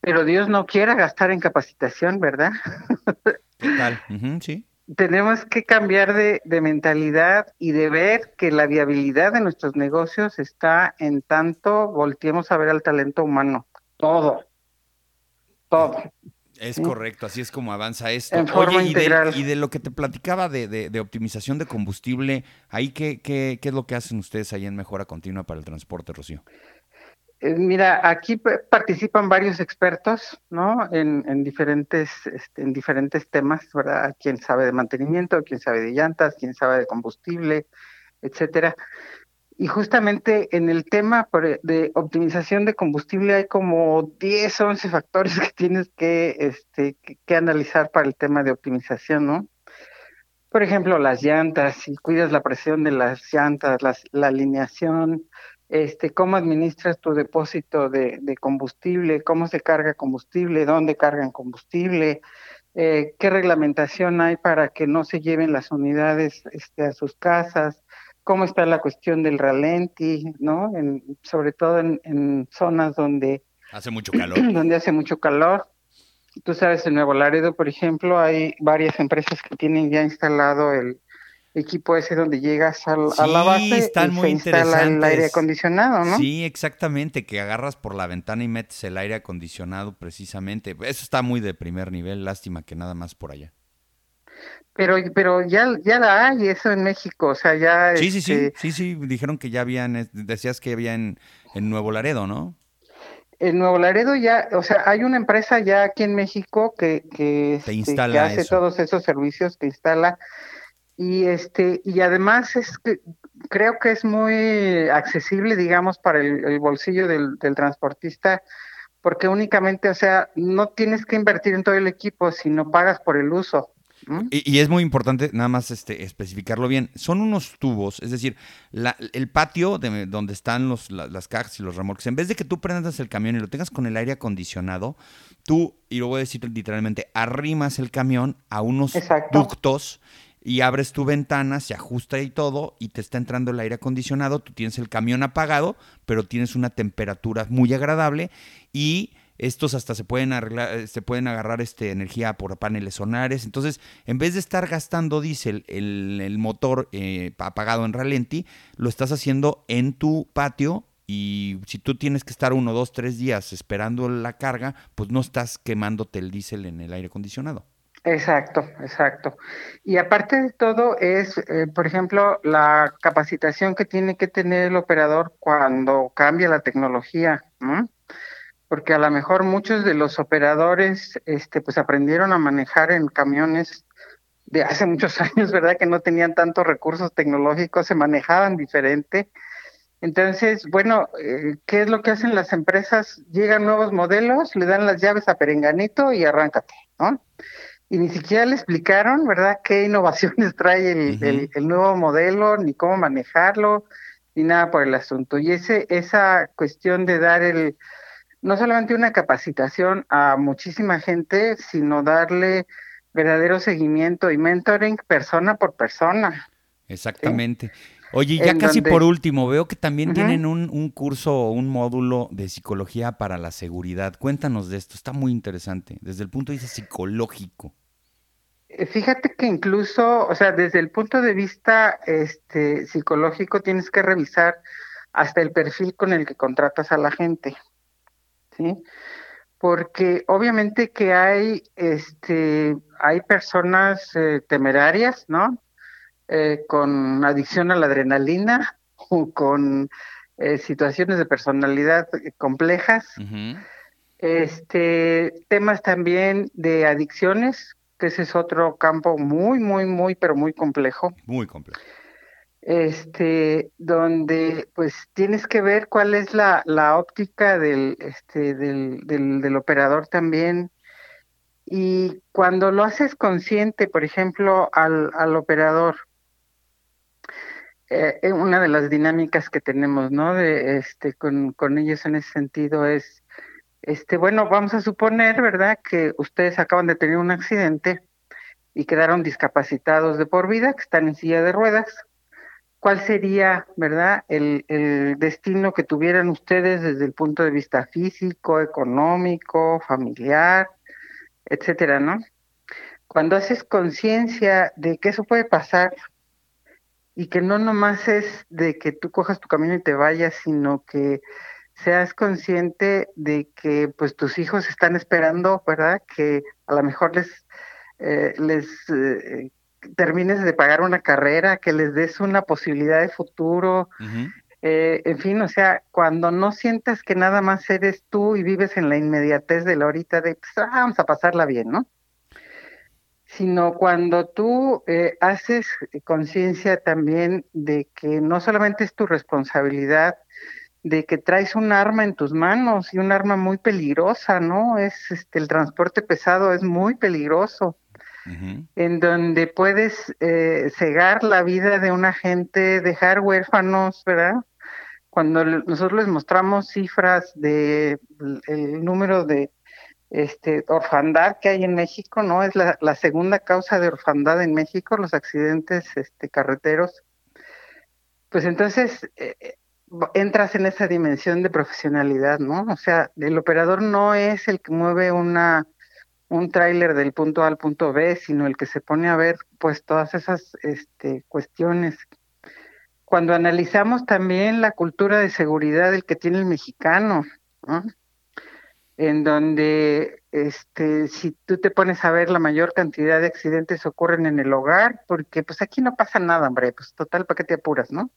pero 0.00 0.24
Dios 0.24 0.48
no 0.48 0.66
quiera 0.66 0.94
gastar 0.94 1.30
en 1.30 1.40
capacitación, 1.40 2.20
¿verdad? 2.20 2.52
Total, 3.58 4.00
sí. 4.40 4.66
Tenemos 4.96 5.44
que 5.46 5.64
cambiar 5.64 6.14
de, 6.14 6.42
de 6.44 6.60
mentalidad 6.60 7.46
y 7.58 7.70
de 7.72 7.88
ver 7.88 8.34
que 8.36 8.50
la 8.50 8.66
viabilidad 8.66 9.32
de 9.32 9.40
nuestros 9.40 9.76
negocios 9.76 10.38
está 10.38 10.94
en 10.98 11.22
tanto 11.22 11.88
volteemos 11.88 12.50
a 12.50 12.56
ver 12.56 12.70
al 12.70 12.82
talento 12.82 13.22
humano 13.22 13.66
todo. 14.00 14.44
Todo. 15.68 15.96
Es 16.58 16.78
correcto, 16.78 17.24
así 17.24 17.40
es 17.40 17.50
como 17.50 17.72
avanza 17.72 18.12
esto. 18.12 18.36
Oye, 18.54 18.82
y 18.84 18.92
de, 18.92 19.32
y 19.34 19.42
de, 19.44 19.56
lo 19.56 19.70
que 19.70 19.78
te 19.78 19.90
platicaba 19.90 20.50
de, 20.50 20.68
de, 20.68 21.00
optimización 21.00 21.56
de 21.58 21.64
combustible, 21.64 22.44
ahí 22.68 22.90
qué, 22.90 23.20
qué, 23.22 23.58
qué, 23.62 23.70
es 23.70 23.74
lo 23.74 23.86
que 23.86 23.94
hacen 23.94 24.18
ustedes 24.18 24.52
ahí 24.52 24.66
en 24.66 24.76
Mejora 24.76 25.06
Continua 25.06 25.44
para 25.44 25.58
el 25.58 25.64
transporte, 25.64 26.12
Rocío? 26.12 26.42
Eh, 27.40 27.54
mira, 27.54 28.06
aquí 28.06 28.36
participan 28.36 29.30
varios 29.30 29.60
expertos, 29.60 30.38
¿no? 30.50 30.90
En, 30.92 31.42
diferentes, 31.42 32.10
este, 32.26 32.60
en 32.60 32.74
diferentes 32.74 33.30
temas, 33.30 33.66
¿verdad? 33.72 34.14
Quién 34.20 34.36
sabe 34.36 34.66
de 34.66 34.72
mantenimiento, 34.72 35.42
quién 35.42 35.58
sabe 35.58 35.80
de 35.80 35.92
llantas, 35.92 36.36
quién 36.38 36.52
sabe 36.52 36.80
de 36.80 36.86
combustible, 36.86 37.66
etcétera. 38.20 38.76
Y 39.60 39.66
justamente 39.66 40.48
en 40.56 40.70
el 40.70 40.86
tema 40.86 41.28
de 41.62 41.92
optimización 41.94 42.64
de 42.64 42.72
combustible 42.72 43.34
hay 43.34 43.46
como 43.46 44.10
10, 44.18 44.58
11 44.58 44.88
factores 44.88 45.38
que 45.38 45.50
tienes 45.54 45.90
que, 45.98 46.34
este, 46.40 46.96
que 47.26 47.36
analizar 47.36 47.90
para 47.90 48.08
el 48.08 48.16
tema 48.16 48.42
de 48.42 48.52
optimización, 48.52 49.26
¿no? 49.26 49.48
Por 50.48 50.62
ejemplo, 50.62 50.98
las 50.98 51.22
llantas, 51.22 51.76
si 51.76 51.94
cuidas 51.96 52.32
la 52.32 52.42
presión 52.42 52.84
de 52.84 52.92
las 52.92 53.30
llantas, 53.34 53.82
la 54.12 54.26
alineación, 54.28 55.24
este, 55.68 56.08
cómo 56.08 56.38
administras 56.38 56.98
tu 56.98 57.12
depósito 57.12 57.90
de, 57.90 58.18
combustible, 58.40 59.22
cómo 59.22 59.46
se 59.46 59.60
carga 59.60 59.92
combustible, 59.92 60.64
dónde 60.64 60.96
cargan 60.96 61.32
combustible, 61.32 62.22
eh, 62.74 63.14
qué 63.18 63.28
reglamentación 63.28 64.22
hay 64.22 64.38
para 64.38 64.68
que 64.68 64.86
no 64.86 65.04
se 65.04 65.20
lleven 65.20 65.52
las 65.52 65.70
unidades 65.70 66.44
este, 66.52 66.84
a 66.84 66.92
sus 66.92 67.14
casas, 67.14 67.84
cómo 68.24 68.44
está 68.44 68.66
la 68.66 68.80
cuestión 68.80 69.22
del 69.22 69.38
ralenti, 69.38 70.24
¿no? 70.38 70.72
sobre 71.22 71.52
todo 71.52 71.78
en, 71.78 72.00
en 72.04 72.48
zonas 72.50 72.96
donde 72.96 73.42
hace 73.72 73.90
mucho 73.90 74.12
calor. 74.18 74.52
donde 74.52 74.74
hace 74.74 74.92
mucho 74.92 75.18
calor. 75.18 75.68
Tú 76.44 76.54
sabes, 76.54 76.86
en 76.86 76.94
Nuevo 76.94 77.12
Laredo, 77.12 77.56
por 77.56 77.68
ejemplo, 77.68 78.18
hay 78.18 78.54
varias 78.60 79.00
empresas 79.00 79.42
que 79.42 79.56
tienen 79.56 79.90
ya 79.90 80.02
instalado 80.02 80.72
el 80.72 81.00
equipo 81.54 81.96
ese 81.96 82.14
donde 82.14 82.40
llegas 82.40 82.86
a 82.86 82.96
la 83.26 83.42
base 83.42 83.78
están 83.78 84.12
y 84.12 84.14
muy 84.14 84.22
se 84.26 84.30
instala 84.30 84.82
el 84.82 85.02
aire 85.02 85.26
acondicionado, 85.26 86.04
¿no? 86.04 86.16
Sí, 86.16 86.44
exactamente, 86.44 87.26
que 87.26 87.40
agarras 87.40 87.74
por 87.76 87.94
la 87.94 88.06
ventana 88.06 88.44
y 88.44 88.48
metes 88.48 88.84
el 88.84 88.96
aire 88.96 89.16
acondicionado 89.16 89.98
precisamente. 89.98 90.76
Eso 90.82 91.02
está 91.02 91.22
muy 91.22 91.40
de 91.40 91.54
primer 91.54 91.90
nivel, 91.90 92.24
lástima 92.24 92.62
que 92.62 92.76
nada 92.76 92.94
más 92.94 93.16
por 93.16 93.32
allá. 93.32 93.52
Pero, 94.74 94.96
pero 95.14 95.46
ya, 95.46 95.68
ya 95.82 95.98
la 95.98 96.28
hay 96.28 96.48
eso 96.48 96.70
en 96.70 96.84
México, 96.84 97.28
o 97.28 97.34
sea, 97.34 97.54
ya... 97.56 97.96
Sí, 97.96 98.10
sí, 98.10 98.22
sí, 98.22 98.32
este 98.32 98.58
sí, 98.58 98.72
sí, 98.72 98.94
dijeron 98.94 99.36
que 99.36 99.50
ya 99.50 99.62
habían, 99.62 100.08
decías 100.12 100.60
que 100.60 100.72
había 100.72 100.94
en, 100.94 101.18
en 101.54 101.68
Nuevo 101.68 101.92
Laredo, 101.92 102.26
¿no? 102.26 102.54
en 103.40 103.58
Nuevo 103.58 103.78
Laredo 103.78 104.14
ya, 104.14 104.48
o 104.52 104.62
sea, 104.62 104.82
hay 104.84 105.02
una 105.02 105.16
empresa 105.16 105.58
ya 105.60 105.84
aquí 105.84 106.02
en 106.02 106.14
México 106.14 106.74
que, 106.76 107.04
que, 107.10 107.54
este, 107.54 108.18
hace 108.18 108.44
todos 108.44 108.78
esos 108.78 109.02
servicios, 109.02 109.56
que 109.56 109.66
instala 109.66 110.18
y 110.96 111.24
este 111.24 111.80
y 111.82 112.00
además 112.00 112.54
es 112.56 112.78
que 112.78 113.00
creo 113.48 113.78
que 113.80 113.92
es 113.92 114.04
muy 114.04 114.90
accesible, 114.90 115.56
digamos, 115.56 115.98
para 115.98 116.20
el, 116.20 116.58
bolsillo 116.60 117.08
del, 117.08 117.38
del, 117.38 117.54
transportista, 117.54 118.42
porque 119.00 119.26
únicamente, 119.26 119.88
o 119.88 119.94
sea, 119.94 120.28
no 120.34 120.68
tienes 120.68 121.06
que 121.06 121.16
invertir 121.16 121.54
en 121.54 121.62
todo 121.62 121.74
el 121.74 121.86
equipo, 121.86 122.32
sino 122.32 122.70
pagas 122.70 123.00
por 123.00 123.16
el 123.16 123.32
uso. 123.32 123.72
Y, 124.30 124.58
es 124.58 124.68
muy 124.68 124.82
importante 124.82 125.30
nada 125.32 125.48
más 125.48 125.70
este, 125.70 126.04
especificarlo 126.04 126.68
bien. 126.68 126.90
Son 126.94 127.20
unos 127.20 127.58
tubos, 127.58 128.00
es 128.00 128.10
decir, 128.10 128.36
el 129.12 129.28
patio 129.28 129.78
de, 129.78 130.06
donde 130.06 130.32
están 130.32 130.68
los, 130.68 130.90
las 130.90 131.28
cajas 131.28 131.60
y 131.60 131.62
los 131.62 131.76
remolques, 131.76 132.06
en 132.06 132.16
vez 132.16 132.28
de 132.28 132.34
que 132.34 132.44
tú 132.44 132.60
prendas 132.60 132.98
el 133.00 133.08
camión 133.08 133.36
y 133.36 133.40
lo 133.40 133.48
tengas 133.48 133.70
con 133.70 133.86
el 133.86 133.96
aire 133.96 134.12
acondicionado, 134.12 134.96
tú, 135.44 135.74
y 135.88 135.98
lo 135.98 136.08
voy 136.08 136.16
a 136.16 136.20
decir 136.20 136.42
literalmente, 136.50 137.08
arrimas 137.14 137.78
el 137.78 137.90
camión 137.90 138.36
a 138.48 138.62
unos 138.62 138.94
ductos 139.32 140.00
y 140.42 140.62
abres 140.62 140.92
tu 140.92 141.04
ventana, 141.04 141.60
se 141.60 141.74
ajusta 141.74 142.18
y 142.20 142.30
todo, 142.30 142.74
y 142.78 142.88
te 142.88 143.00
está 143.00 143.18
entrando 143.18 143.50
el 143.50 143.60
aire 143.60 143.74
acondicionado, 143.74 144.40
tú 144.40 144.52
tienes 144.52 144.78
el 144.78 144.88
camión 144.88 145.22
apagado, 145.22 145.76
pero 146.06 146.24
tienes 146.24 146.56
una 146.56 146.70
temperatura 146.70 147.46
muy 147.50 147.72
agradable 147.74 148.30
y 148.72 149.10
estos 149.40 149.74
hasta 149.74 149.94
se 149.94 150.04
pueden 150.04 150.32
arreglar, 150.32 150.74
eh, 150.74 150.86
se 150.86 151.02
pueden 151.02 151.26
agarrar 151.26 151.60
este, 151.60 151.90
energía 151.90 152.34
por 152.34 152.58
paneles 152.58 152.94
solares. 152.94 153.44
Entonces, 153.44 153.80
en 154.06 154.18
vez 154.18 154.34
de 154.34 154.40
estar 154.40 154.66
gastando 154.68 155.20
diésel 155.20 155.64
el, 155.66 156.20
el 156.22 156.38
motor 156.38 156.88
eh, 156.92 157.32
apagado 157.38 157.84
en 157.84 157.92
ralenti, 157.92 158.46
lo 158.76 158.88
estás 158.88 159.12
haciendo 159.12 159.64
en 159.68 159.94
tu 159.94 160.28
patio 160.32 160.84
y 161.06 161.60
si 161.66 161.78
tú 161.78 161.96
tienes 161.96 162.22
que 162.22 162.30
estar 162.30 162.52
uno, 162.52 162.72
dos, 162.72 162.92
tres 162.92 163.18
días 163.18 163.52
esperando 163.52 164.08
la 164.08 164.34
carga, 164.34 164.74
pues 164.94 165.10
no 165.10 165.20
estás 165.20 165.58
quemándote 165.58 166.20
el 166.20 166.30
diésel 166.30 166.66
en 166.66 166.80
el 166.80 166.92
aire 166.92 167.08
acondicionado. 167.08 167.64
Exacto, 168.04 168.60
exacto. 168.80 169.36
Y 169.84 169.98
aparte 169.98 170.40
de 170.40 170.52
todo 170.52 170.96
es, 170.98 171.36
eh, 171.36 171.66
por 171.74 171.86
ejemplo, 171.86 172.40
la 172.44 172.94
capacitación 173.02 173.74
que 173.74 173.84
tiene 173.84 174.16
que 174.16 174.28
tener 174.28 174.68
el 174.68 174.76
operador 174.76 175.34
cuando 175.38 176.12
cambia 176.14 176.48
la 176.48 176.60
tecnología, 176.60 177.44
porque 178.70 178.94
a 178.94 178.98
lo 178.98 179.10
mejor 179.10 179.42
muchos 179.42 179.84
de 179.84 179.94
los 179.94 180.20
operadores, 180.20 181.20
este, 181.26 181.60
pues 181.60 181.76
aprendieron 181.76 182.32
a 182.32 182.38
manejar 182.38 182.92
en 182.92 183.08
camiones 183.08 183.84
de 184.46 184.62
hace 184.62 184.86
muchos 184.86 185.20
años, 185.20 185.50
¿verdad? 185.50 185.76
Que 185.76 185.86
no 185.86 185.98
tenían 185.98 186.36
tantos 186.36 186.64
recursos 186.64 187.12
tecnológicos, 187.12 187.88
se 187.88 187.96
manejaban 187.96 188.56
diferente. 188.56 189.28
Entonces, 190.00 190.66
bueno, 190.70 191.08
eh, 191.20 191.56
¿qué 191.66 191.82
es 191.82 191.90
lo 191.90 192.00
que 192.02 192.12
hacen 192.12 192.36
las 192.36 192.52
empresas? 192.52 193.20
Llegan 193.32 193.64
nuevos 193.64 193.92
modelos, 193.92 194.54
le 194.54 194.66
dan 194.66 194.86
las 194.86 195.00
llaves 195.00 195.28
a 195.28 195.34
Perenganito 195.34 196.12
y 196.12 196.24
arráncate, 196.24 196.74
¿no? 196.96 197.20
y 197.92 197.98
ni 197.98 198.08
siquiera 198.08 198.46
le 198.46 198.54
explicaron, 198.54 199.26
¿verdad?, 199.26 199.58
qué 199.64 199.82
innovaciones 199.86 200.54
trae 200.56 200.92
el, 200.92 201.50
el, 201.52 201.66
nuevo 201.66 201.96
modelo, 201.96 202.56
ni 202.56 202.72
cómo 202.72 202.96
manejarlo, 202.96 203.84
ni 204.36 204.44
nada 204.44 204.70
por 204.70 204.84
el 204.84 204.94
asunto. 204.94 205.38
Y 205.38 205.50
ese, 205.50 205.88
esa 205.90 206.48
cuestión 206.54 207.04
de 207.04 207.18
dar 207.18 207.42
el, 207.42 207.76
no 208.42 208.56
solamente 208.56 208.94
una 208.94 209.12
capacitación 209.12 210.06
a 210.08 210.36
muchísima 210.36 211.00
gente, 211.00 211.56
sino 211.56 212.02
darle 212.02 212.66
verdadero 213.12 213.60
seguimiento 213.60 214.30
y 214.30 214.38
mentoring 214.38 214.96
persona 215.06 215.56
por 215.56 215.74
persona. 215.74 216.48
Exactamente. 216.88 217.70
Oye, 218.12 218.38
ya 218.38 218.58
casi 218.58 218.82
por 218.82 219.04
último, 219.04 219.46
veo 219.46 219.68
que 219.68 219.76
también 219.76 220.14
tienen 220.14 220.44
un, 220.44 220.68
un 220.70 220.90
curso 220.90 221.32
o 221.32 221.52
un 221.52 221.68
módulo 221.68 222.28
de 222.32 222.48
psicología 222.48 223.12
para 223.12 223.38
la 223.38 223.52
seguridad. 223.52 224.14
Cuéntanos 224.18 224.68
de 224.68 224.78
esto, 224.78 224.94
está 224.94 225.12
muy 225.12 225.30
interesante, 225.30 225.96
desde 226.00 226.24
el 226.24 226.30
punto 226.30 226.50
de 226.50 226.58
vista 226.58 226.68
psicológico. 226.68 227.72
Eh, 228.68 228.86
fíjate 228.86 229.34
que 229.36 229.46
incluso, 229.46 230.26
o 230.26 230.34
sea, 230.34 230.50
desde 230.50 230.80
el 230.80 230.90
punto 230.90 231.22
de 231.22 231.34
vista 231.34 232.00
este, 232.06 232.86
psicológico 232.86 233.60
tienes 233.60 233.90
que 233.90 234.02
revisar 234.02 234.56
hasta 235.12 235.40
el 235.40 235.52
perfil 235.52 235.94
con 235.94 236.12
el 236.12 236.26
que 236.26 236.34
contratas 236.34 236.90
a 236.90 236.98
la 236.98 237.10
gente, 237.12 237.56
¿sí? 238.60 238.82
Porque 239.58 240.24
obviamente 240.28 240.90
que 240.90 241.12
hay, 241.12 241.62
este, 241.76 242.76
hay 242.98 243.20
personas 243.22 244.14
eh, 244.14 244.40
temerarias, 244.46 245.26
¿no? 245.28 245.62
Eh, 246.28 246.64
con 246.68 247.24
adicción 247.24 247.70
a 247.70 247.76
la 247.76 247.86
adrenalina 247.86 248.78
o 248.96 249.32
con 249.32 249.88
situaciones 250.56 251.18
de 251.18 251.26
personalidad 251.26 252.08
complejas. 252.38 253.06
Este, 254.16 255.34
temas 255.48 255.82
también 255.82 256.50
de 256.54 256.86
adicciones 256.86 257.76
que 257.98 258.06
ese 258.06 258.22
es 258.22 258.34
otro 258.34 258.76
campo 258.76 259.18
muy, 259.18 259.60
muy, 259.60 259.84
muy, 259.84 260.14
pero 260.14 260.34
muy 260.34 260.54
complejo. 260.54 261.12
Muy 261.26 261.46
complejo. 261.46 261.80
Este, 262.62 263.70
donde 263.78 264.68
pues 264.74 264.94
tienes 265.14 265.46
que 265.46 265.62
ver 265.62 265.88
cuál 265.88 266.14
es 266.14 266.34
la, 266.34 266.62
la 266.66 266.98
óptica 266.98 267.58
del, 267.58 267.96
este, 268.00 268.54
del, 268.54 269.00
del, 269.06 269.56
operador 269.56 270.08
también. 270.08 270.70
Y 271.64 272.22
cuando 272.32 272.70
lo 272.70 272.84
haces 272.84 273.14
consciente, 273.14 273.88
por 273.88 274.04
ejemplo, 274.04 274.68
al, 274.72 275.10
al 275.14 275.36
operador, 275.36 275.96
eh, 277.88 278.32
una 278.32 278.60
de 278.60 278.68
las 278.68 278.90
dinámicas 278.90 279.48
que 279.48 279.60
tenemos, 279.60 280.10
¿no? 280.10 280.34
De, 280.34 280.76
este, 280.76 281.14
con, 281.14 281.52
con 281.52 281.78
ellos 281.78 282.04
en 282.04 282.16
ese 282.16 282.30
sentido 282.30 282.86
es 282.86 283.22
este, 283.82 284.16
bueno, 284.18 284.48
vamos 284.48 284.74
a 284.74 284.82
suponer, 284.82 285.40
¿verdad?, 285.40 285.78
que 285.82 286.12
ustedes 286.18 286.58
acaban 286.58 286.86
de 286.86 286.96
tener 286.96 287.16
un 287.16 287.30
accidente 287.30 288.02
y 288.74 288.84
quedaron 288.84 289.22
discapacitados 289.22 290.18
de 290.18 290.26
por 290.26 290.48
vida, 290.48 290.74
que 290.74 290.82
están 290.82 291.08
en 291.08 291.14
silla 291.14 291.42
de 291.42 291.52
ruedas. 291.52 292.04
¿Cuál 292.80 293.00
sería, 293.00 293.66
verdad, 293.76 294.24
el, 294.28 294.64
el 294.68 295.18
destino 295.18 295.72
que 295.72 295.84
tuvieran 295.84 296.30
ustedes 296.30 296.80
desde 296.80 297.04
el 297.04 297.12
punto 297.12 297.44
de 297.44 297.50
vista 297.50 297.86
físico, 297.86 298.60
económico, 298.60 299.80
familiar, 299.86 300.70
etcétera, 301.44 302.00
¿no? 302.00 302.18
Cuando 303.06 303.36
haces 303.36 303.64
conciencia 303.64 304.72
de 304.76 304.96
que 304.96 305.10
eso 305.10 305.24
puede 305.24 305.44
pasar 305.44 305.94
y 307.14 307.26
que 307.26 307.42
no 307.42 307.58
nomás 307.58 308.08
es 308.08 308.46
de 308.48 308.78
que 308.78 308.92
tú 308.92 309.10
cojas 309.10 309.40
tu 309.40 309.48
camino 309.48 309.74
y 309.74 309.82
te 309.82 309.92
vayas, 309.92 310.34
sino 310.42 310.84
que 310.84 311.20
seas 311.74 312.14
consciente 312.14 313.08
de 313.14 313.50
que 313.54 313.88
pues 313.88 314.16
tus 314.16 314.38
hijos 314.38 314.68
están 314.68 314.96
esperando, 314.96 315.62
¿verdad? 315.66 316.02
Que 316.16 316.42
a 316.66 316.74
lo 316.74 316.82
mejor 316.82 317.14
les, 317.14 317.44
eh, 317.98 318.34
les 318.38 318.66
eh, 318.88 319.50
termines 319.96 320.42
de 320.42 320.52
pagar 320.52 320.80
una 320.82 321.00
carrera, 321.00 321.56
que 321.58 321.72
les 321.72 321.94
des 321.94 322.20
una 322.20 322.42
posibilidad 322.42 323.00
de 323.00 323.08
futuro, 323.08 323.88
Eh, 324.62 325.00
en 325.06 325.18
fin, 325.18 325.40
o 325.40 325.48
sea, 325.48 325.82
cuando 325.90 326.30
no 326.30 326.52
sientas 326.52 327.02
que 327.02 327.14
nada 327.14 327.40
más 327.40 327.70
eres 327.70 328.04
tú 328.10 328.36
y 328.36 328.42
vives 328.42 328.76
en 328.76 328.90
la 328.90 328.98
inmediatez 328.98 329.64
de 329.64 329.74
la 329.74 329.86
horita 329.86 330.20
de, 330.20 330.34
pues, 330.34 330.52
ah, 330.56 330.68
vamos 330.70 330.98
a 330.98 331.04
pasarla 331.04 331.46
bien, 331.46 331.70
¿no? 331.70 331.86
Sino 333.24 333.72
cuando 333.74 334.26
tú 334.26 334.82
eh, 334.86 335.16
haces 335.20 335.66
conciencia 336.04 336.76
también 336.82 337.46
de 337.54 337.88
que 337.94 338.20
no 338.20 338.40
solamente 338.40 338.84
es 338.84 338.92
tu 338.94 339.06
responsabilidad, 339.06 340.16
de 340.82 341.04
que 341.04 341.16
traes 341.16 341.54
un 341.54 341.72
arma 341.72 342.04
en 342.04 342.14
tus 342.14 342.32
manos 342.32 342.92
y 342.92 342.98
un 342.98 343.12
arma 343.12 343.36
muy 343.36 343.56
peligrosa, 343.56 344.40
¿no? 344.40 344.78
Es 344.78 345.10
este 345.10 345.38
el 345.38 345.48
transporte 345.48 346.02
pesado 346.02 346.52
es 346.52 346.62
muy 346.62 346.96
peligroso. 346.96 347.78
En 348.26 349.00
donde 349.00 349.46
puedes 349.46 350.14
eh, 350.20 350.70
cegar 350.76 351.24
la 351.24 351.42
vida 351.42 351.78
de 351.78 351.90
una 351.90 352.12
gente, 352.12 352.80
dejar 352.80 353.20
huérfanos, 353.20 354.02
¿verdad? 354.04 354.34
Cuando 355.08 355.44
nosotros 355.44 356.00
les 356.00 356.06
mostramos 356.06 356.68
cifras 356.68 357.32
de 357.34 357.98
el 358.46 358.84
número 358.84 359.24
de 359.24 359.50
este 360.10 360.64
orfandad 360.68 361.38
que 361.40 361.48
hay 361.48 361.64
en 361.64 361.74
México, 361.74 362.22
¿no? 362.22 362.42
Es 362.42 362.54
la, 362.54 362.94
segunda 362.94 363.38
causa 363.38 363.78
de 363.80 363.88
orfandad 363.88 364.42
en 364.42 364.54
México, 364.54 364.96
los 364.96 365.14
accidentes 365.14 365.86
este, 365.96 366.28
carreteros. 366.28 367.02
Pues 368.28 368.44
entonces, 368.44 369.08
eh, 369.16 369.56
entras 370.14 370.54
en 370.54 370.66
esa 370.66 370.86
dimensión 370.86 371.42
de 371.42 371.50
profesionalidad, 371.50 372.38
¿no? 372.38 372.62
O 372.72 372.76
sea, 372.76 373.10
el 373.16 373.38
operador 373.38 373.82
no 373.82 374.14
es 374.14 374.46
el 374.48 374.60
que 374.60 374.72
mueve 374.72 375.10
una 375.10 375.66
un 376.30 376.50
tráiler 376.50 376.94
del 376.94 377.12
punto 377.12 377.42
A 377.42 377.48
al 377.48 377.58
punto 377.58 377.92
B, 377.92 378.16
sino 378.16 378.46
el 378.46 378.56
que 378.56 378.66
se 378.66 378.80
pone 378.80 379.08
a 379.08 379.16
ver 379.16 379.36
pues 379.58 379.84
todas 379.84 380.14
esas 380.14 380.56
este, 380.62 381.24
cuestiones. 381.28 381.98
Cuando 383.04 383.34
analizamos 383.34 384.06
también 384.06 384.60
la 384.60 384.70
cultura 384.70 385.18
de 385.18 385.28
seguridad 385.28 385.90
del 385.90 386.04
que 386.04 386.16
tiene 386.16 386.38
el 386.38 386.46
mexicano, 386.46 387.24
¿no? 387.66 387.82
en 389.00 389.24
donde 389.24 390.22
este 390.30 391.08
si 391.08 391.32
tú 391.46 391.56
te 391.56 391.70
pones 391.70 392.04
a 392.04 392.10
ver 392.10 392.28
la 392.28 392.38
mayor 392.38 392.74
cantidad 392.74 393.18
de 393.18 393.28
accidentes 393.28 393.86
ocurren 393.86 394.26
en 394.26 394.38
el 394.38 394.52
hogar, 394.52 395.04
porque 395.08 395.42
pues 395.42 395.62
aquí 395.62 395.80
no 395.80 395.96
pasa 395.96 396.18
nada, 396.18 396.46
hombre, 396.46 396.72
pues 396.72 396.92
total, 396.94 397.24
¿para 397.24 397.36
qué 397.36 397.44
te 397.44 397.54
apuras, 397.54 397.90
no? 397.90 398.10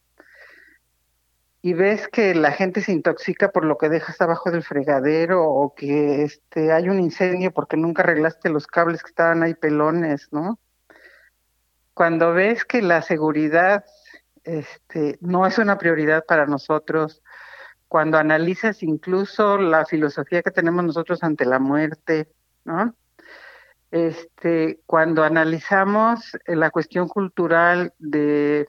Y 1.66 1.74
ves 1.74 2.10
que 2.10 2.36
la 2.36 2.52
gente 2.52 2.82
se 2.82 2.92
intoxica 2.92 3.50
por 3.50 3.64
lo 3.64 3.78
que 3.78 3.88
dejas 3.88 4.20
abajo 4.20 4.52
del 4.52 4.64
fregadero 4.64 5.46
o 5.46 5.74
que 5.74 6.24
este 6.24 6.74
hay 6.74 6.90
un 6.90 7.00
incendio 7.00 7.54
porque 7.54 7.78
nunca 7.78 8.04
arreglaste 8.04 8.50
los 8.50 8.68
cables 8.68 9.02
que 9.02 9.08
estaban 9.08 9.44
ahí 9.44 9.54
pelones, 9.56 10.28
¿no? 10.34 10.60
Cuando 11.94 12.34
ves 12.34 12.66
que 12.66 12.82
la 12.82 13.02
seguridad 13.02 13.86
este 14.44 15.18
no 15.22 15.48
es 15.48 15.58
una 15.58 15.78
prioridad 15.78 16.26
para 16.26 16.46
nosotros, 16.46 17.24
cuando 17.88 18.18
analizas 18.18 18.84
incluso 18.84 19.58
la 19.58 19.86
filosofía 19.86 20.42
que 20.42 20.52
tenemos 20.52 20.84
nosotros 20.84 21.24
ante 21.24 21.46
la 21.46 21.60
muerte, 21.60 22.28
¿no? 22.66 22.94
Este, 23.90 24.82
cuando 24.86 25.24
analizamos 25.24 26.38
la 26.46 26.72
cuestión 26.72 27.08
cultural 27.08 27.94
de 28.00 28.68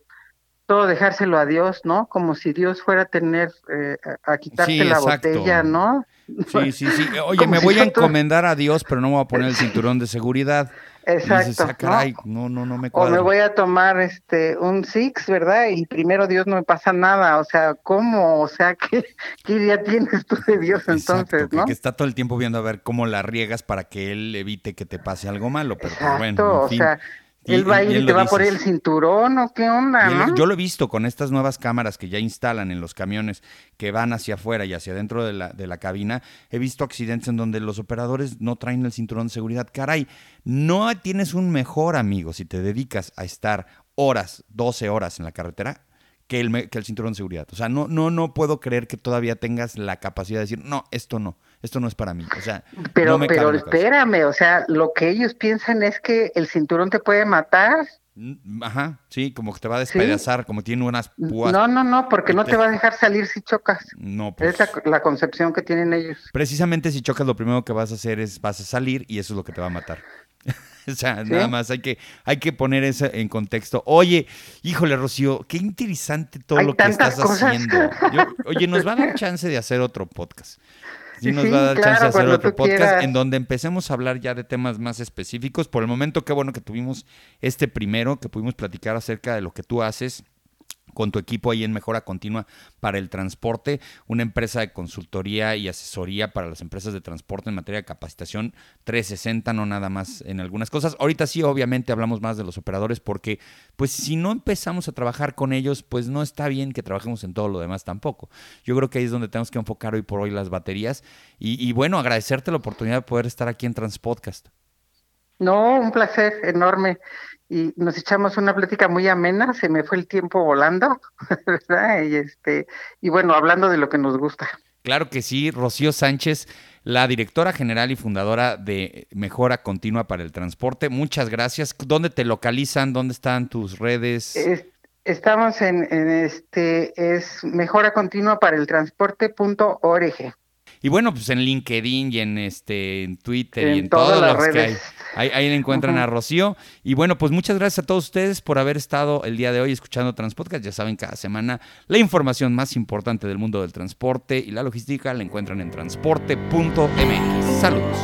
todo 0.66 0.86
dejárselo 0.86 1.38
a 1.38 1.46
Dios, 1.46 1.82
¿no? 1.84 2.06
Como 2.06 2.34
si 2.34 2.52
Dios 2.52 2.82
fuera 2.82 3.02
a 3.02 3.06
tener, 3.06 3.52
eh, 3.68 3.96
a 4.22 4.38
quitarte 4.38 4.84
la 4.84 4.98
botella, 4.98 5.62
¿no? 5.62 6.06
Sí, 6.26 6.72
sí, 6.72 6.86
sí. 6.90 7.06
Oye, 7.24 7.46
me 7.46 7.58
voy 7.58 7.78
a 7.78 7.84
encomendar 7.84 8.46
a 8.46 8.54
Dios, 8.54 8.84
pero 8.84 9.00
no 9.00 9.10
voy 9.10 9.20
a 9.20 9.26
poner 9.26 9.48
el 9.48 9.56
cinturón 9.56 9.98
de 9.98 10.06
seguridad. 10.06 10.70
Exacto. 11.06 11.86
Ah, 11.86 12.06
¿no? 12.24 12.48
no, 12.48 12.64
no, 12.64 12.78
me 12.78 12.88
O 12.92 13.10
me 13.10 13.20
voy 13.20 13.36
a 13.36 13.54
tomar 13.54 14.00
este 14.00 14.56
un 14.56 14.84
Six, 14.84 15.26
¿verdad? 15.26 15.66
Y 15.68 15.84
primero 15.84 16.26
Dios 16.26 16.46
no 16.46 16.56
me 16.56 16.62
pasa 16.62 16.94
nada. 16.94 17.38
O 17.38 17.44
sea, 17.44 17.74
¿cómo? 17.74 18.40
O 18.40 18.48
sea, 18.48 18.74
¿qué, 18.90 19.04
qué 19.44 19.52
idea 19.52 19.82
tienes 19.82 20.24
tú 20.24 20.36
de 20.46 20.58
Dios 20.58 20.88
entonces, 20.88 21.52
no? 21.52 21.66
Que, 21.66 21.72
está 21.72 21.92
todo 21.92 22.08
el 22.08 22.14
tiempo 22.14 22.38
viendo 22.38 22.58
a 22.58 22.62
ver 22.62 22.82
cómo 22.82 23.06
la 23.06 23.22
riegas 23.22 23.62
para 23.62 23.84
que 23.84 24.12
Él 24.12 24.34
evite 24.34 24.74
que 24.74 24.86
te 24.86 24.98
pase 24.98 25.28
algo 25.28 25.50
malo. 25.50 25.76
Pero 25.76 25.94
pues, 25.98 26.18
bueno, 26.18 26.62
en 26.62 26.68
fin. 26.70 26.80
o 26.80 26.84
sea, 26.84 27.00
él 27.44 27.68
va 27.68 27.76
a 27.76 27.84
ir 27.84 28.02
y 28.02 28.06
te 28.06 28.12
va 28.12 28.24
por 28.24 28.42
el 28.42 28.58
cinturón 28.58 29.38
o 29.38 29.52
qué 29.52 29.68
onda, 29.68 30.34
Yo 30.34 30.46
lo 30.46 30.54
he 30.54 30.56
visto 30.56 30.88
con 30.88 31.06
estas 31.06 31.30
nuevas 31.30 31.58
cámaras 31.58 31.98
que 31.98 32.08
ya 32.08 32.18
instalan 32.18 32.70
en 32.70 32.80
los 32.80 32.94
camiones 32.94 33.42
que 33.76 33.90
van 33.90 34.12
hacia 34.12 34.34
afuera 34.34 34.64
y 34.64 34.74
hacia 34.74 34.92
adentro 34.92 35.24
de 35.24 35.32
la, 35.32 35.50
de 35.50 35.66
la 35.66 35.78
cabina. 35.78 36.22
He 36.50 36.58
visto 36.58 36.84
accidentes 36.84 37.28
en 37.28 37.36
donde 37.36 37.60
los 37.60 37.78
operadores 37.78 38.40
no 38.40 38.56
traen 38.56 38.84
el 38.84 38.92
cinturón 38.92 39.26
de 39.26 39.32
seguridad. 39.32 39.68
Caray, 39.72 40.06
no 40.44 40.94
tienes 40.98 41.34
un 41.34 41.50
mejor 41.50 41.96
amigo 41.96 42.32
si 42.32 42.44
te 42.44 42.60
dedicas 42.60 43.12
a 43.16 43.24
estar 43.24 43.66
horas, 43.94 44.44
12 44.48 44.88
horas 44.88 45.18
en 45.18 45.24
la 45.24 45.32
carretera 45.32 45.82
que 46.26 46.40
el, 46.40 46.70
que 46.70 46.78
el 46.78 46.84
cinturón 46.84 47.12
de 47.12 47.16
seguridad. 47.16 47.46
O 47.52 47.56
sea, 47.56 47.68
no, 47.68 47.88
no, 47.88 48.10
no 48.10 48.34
puedo 48.34 48.60
creer 48.60 48.86
que 48.86 48.96
todavía 48.96 49.36
tengas 49.36 49.78
la 49.78 50.00
capacidad 50.00 50.38
de 50.38 50.44
decir, 50.44 50.64
no, 50.64 50.84
esto 50.90 51.18
no 51.18 51.36
esto 51.64 51.80
no 51.80 51.88
es 51.88 51.94
para 51.94 52.12
mí. 52.12 52.26
O 52.36 52.40
sea, 52.42 52.62
pero, 52.92 53.18
pero 53.26 53.50
espérame, 53.52 54.26
o 54.26 54.32
sea, 54.32 54.64
lo 54.68 54.92
que 54.94 55.08
ellos 55.08 55.34
piensan 55.34 55.82
es 55.82 55.98
que 55.98 56.30
el 56.34 56.46
cinturón 56.46 56.90
te 56.90 57.00
puede 57.00 57.24
matar. 57.24 57.86
Mm, 58.16 58.62
ajá, 58.62 59.00
sí, 59.08 59.32
como 59.32 59.52
que 59.54 59.60
te 59.60 59.66
va 59.66 59.76
a 59.76 59.80
despedazar, 59.80 60.44
como 60.44 60.62
tiene 60.62 60.84
unas 60.84 61.08
púas. 61.08 61.52
No, 61.52 61.66
no, 61.66 61.82
no, 61.82 62.08
porque 62.10 62.34
no 62.34 62.44
te... 62.44 62.56
va 62.56 62.66
a 62.66 62.70
dejar 62.70 62.92
salir 62.92 63.26
si 63.26 63.40
chocas. 63.40 63.84
No, 63.96 64.36
pues. 64.36 64.60
Es 64.60 64.70
la, 64.84 65.00
concepción 65.00 65.54
que 65.54 65.62
tienen 65.62 65.94
ellos. 65.94 66.18
Precisamente 66.32 66.92
si 66.92 67.00
chocas, 67.00 67.26
lo 67.26 67.34
primero 67.34 67.64
que 67.64 67.72
vas 67.72 67.90
a 67.90 67.94
hacer 67.94 68.20
es 68.20 68.40
vas 68.42 68.60
a 68.60 68.64
salir 68.64 69.06
y 69.08 69.18
eso 69.18 69.32
es 69.32 69.36
lo 69.36 69.42
que 69.42 69.52
te 69.52 69.62
va 69.62 69.68
a 69.68 69.70
matar. 69.70 70.02
o 70.88 70.94
sea, 70.94 71.24
nada 71.24 71.48
más 71.48 71.70
hay 71.70 71.80
que, 71.80 71.98
hay 72.24 72.38
que 72.38 72.52
poner 72.52 72.84
eso 72.84 73.06
en 73.12 73.28
contexto. 73.28 73.82
Oye, 73.86 74.26
híjole, 74.62 74.96
Rocío, 74.96 75.46
qué 75.48 75.56
interesante 75.56 76.38
todo 76.38 76.62
lo 76.62 76.76
que 76.76 76.84
estás 76.84 77.18
haciendo. 77.18 77.90
oye, 78.46 78.66
nos 78.66 78.86
va 78.86 78.92
a 78.92 78.96
dar 78.96 79.14
chance 79.14 79.48
de 79.48 79.58
hacer 79.58 79.80
otro 79.80 80.06
podcast. 80.06 80.60
Sí, 81.20 81.32
nos 81.32 81.50
va 81.52 81.58
a 81.58 81.74
dar 81.74 81.80
chance 81.80 82.02
de 82.02 82.08
hacer 82.08 82.28
otro 82.28 82.54
podcast 82.54 83.02
en 83.02 83.12
donde 83.12 83.36
empecemos 83.36 83.90
a 83.90 83.94
hablar 83.94 84.20
ya 84.20 84.34
de 84.34 84.44
temas 84.44 84.78
más 84.78 85.00
específicos. 85.00 85.68
Por 85.68 85.82
el 85.82 85.88
momento, 85.88 86.24
qué 86.24 86.32
bueno 86.32 86.52
que 86.52 86.60
tuvimos 86.60 87.06
este 87.40 87.68
primero, 87.68 88.18
que 88.18 88.28
pudimos 88.28 88.54
platicar 88.54 88.96
acerca 88.96 89.34
de 89.34 89.40
lo 89.40 89.52
que 89.52 89.62
tú 89.62 89.82
haces 89.82 90.24
con 90.94 91.12
tu 91.12 91.18
equipo 91.18 91.50
ahí 91.50 91.64
en 91.64 91.72
Mejora 91.72 92.02
Continua 92.02 92.46
para 92.80 92.98
el 92.98 93.10
Transporte, 93.10 93.80
una 94.06 94.22
empresa 94.22 94.60
de 94.60 94.72
consultoría 94.72 95.56
y 95.56 95.68
asesoría 95.68 96.32
para 96.32 96.48
las 96.48 96.60
empresas 96.60 96.92
de 96.92 97.00
transporte 97.00 97.50
en 97.50 97.56
materia 97.56 97.80
de 97.80 97.84
capacitación 97.84 98.54
360, 98.84 99.52
no 99.52 99.66
nada 99.66 99.90
más 99.90 100.22
en 100.22 100.40
algunas 100.40 100.70
cosas. 100.70 100.96
Ahorita 100.98 101.26
sí, 101.26 101.42
obviamente 101.42 101.92
hablamos 101.92 102.20
más 102.20 102.36
de 102.36 102.44
los 102.44 102.56
operadores 102.56 103.00
porque 103.00 103.38
pues 103.76 103.90
si 103.90 104.16
no 104.16 104.32
empezamos 104.32 104.88
a 104.88 104.92
trabajar 104.92 105.34
con 105.34 105.52
ellos, 105.52 105.82
pues 105.82 106.08
no 106.08 106.22
está 106.22 106.48
bien 106.48 106.72
que 106.72 106.82
trabajemos 106.82 107.24
en 107.24 107.34
todo 107.34 107.48
lo 107.48 107.60
demás 107.60 107.84
tampoco. 107.84 108.30
Yo 108.64 108.76
creo 108.76 108.90
que 108.90 108.98
ahí 108.98 109.04
es 109.04 109.10
donde 109.10 109.28
tenemos 109.28 109.50
que 109.50 109.58
enfocar 109.58 109.94
hoy 109.94 110.02
por 110.02 110.20
hoy 110.20 110.30
las 110.30 110.48
baterías 110.48 111.04
y, 111.38 111.62
y 111.62 111.72
bueno, 111.72 111.98
agradecerte 111.98 112.50
la 112.50 112.58
oportunidad 112.58 112.96
de 112.96 113.02
poder 113.02 113.26
estar 113.26 113.48
aquí 113.48 113.66
en 113.66 113.74
Transpodcast. 113.74 114.48
No, 115.38 115.80
un 115.80 115.90
placer 115.90 116.34
enorme 116.44 116.98
y 117.48 117.72
nos 117.76 117.98
echamos 117.98 118.36
una 118.36 118.54
plática 118.54 118.88
muy 118.88 119.08
amena, 119.08 119.52
se 119.54 119.68
me 119.68 119.84
fue 119.84 119.98
el 119.98 120.06
tiempo 120.06 120.42
volando, 120.42 121.00
¿verdad? 121.46 122.02
Y 122.02 122.16
este, 122.16 122.66
y 123.00 123.08
bueno, 123.08 123.34
hablando 123.34 123.68
de 123.68 123.78
lo 123.78 123.88
que 123.88 123.98
nos 123.98 124.16
gusta. 124.16 124.48
Claro 124.82 125.08
que 125.08 125.22
sí, 125.22 125.50
Rocío 125.50 125.92
Sánchez, 125.92 126.46
la 126.82 127.06
directora 127.08 127.52
general 127.52 127.90
y 127.90 127.96
fundadora 127.96 128.56
de 128.56 129.08
Mejora 129.12 129.62
Continua 129.62 130.06
para 130.06 130.22
el 130.22 130.32
Transporte. 130.32 130.90
Muchas 130.90 131.30
gracias. 131.30 131.74
¿Dónde 131.86 132.10
te 132.10 132.24
localizan? 132.24 132.92
¿Dónde 132.92 133.12
están 133.12 133.48
tus 133.48 133.78
redes? 133.78 134.36
estamos 135.04 135.60
en, 135.60 135.86
en, 135.90 136.08
este, 136.08 136.92
es 136.96 137.44
Mejora 137.44 137.92
Continua 137.92 138.38
para 138.38 138.56
el 138.56 138.66
Transporte.org. 138.66 140.34
Y 140.82 140.88
bueno, 140.90 141.14
pues 141.14 141.30
en 141.30 141.38
LinkedIn 141.38 142.12
y 142.12 142.18
en 142.20 142.36
este 142.36 143.04
en 143.04 143.16
Twitter 143.16 143.74
y 143.74 143.78
en 143.78 143.88
todas, 143.88 144.20
las 144.20 144.36
redes. 144.36 144.52
que 144.52 144.60
hay. 144.60 144.76
Ahí, 145.16 145.48
le 145.48 145.54
encuentran 145.54 145.98
a 145.98 146.06
Rocío. 146.06 146.56
Y 146.82 146.94
bueno, 146.94 147.18
pues 147.18 147.32
muchas 147.32 147.58
gracias 147.58 147.84
a 147.84 147.86
todos 147.86 148.04
ustedes 148.04 148.40
por 148.40 148.58
haber 148.58 148.76
estado 148.76 149.22
el 149.24 149.36
día 149.36 149.52
de 149.52 149.60
hoy 149.60 149.72
escuchando 149.72 150.14
Transpodcast. 150.14 150.64
Ya 150.64 150.72
saben, 150.72 150.96
cada 150.96 151.16
semana 151.16 151.60
la 151.86 151.98
información 151.98 152.54
más 152.54 152.76
importante 152.76 153.26
del 153.26 153.38
mundo 153.38 153.60
del 153.62 153.72
transporte 153.72 154.38
y 154.38 154.50
la 154.50 154.62
logística 154.62 155.14
la 155.14 155.22
encuentran 155.22 155.60
en 155.60 155.70
transporte.mx. 155.70 157.60
Saludos. 157.60 157.98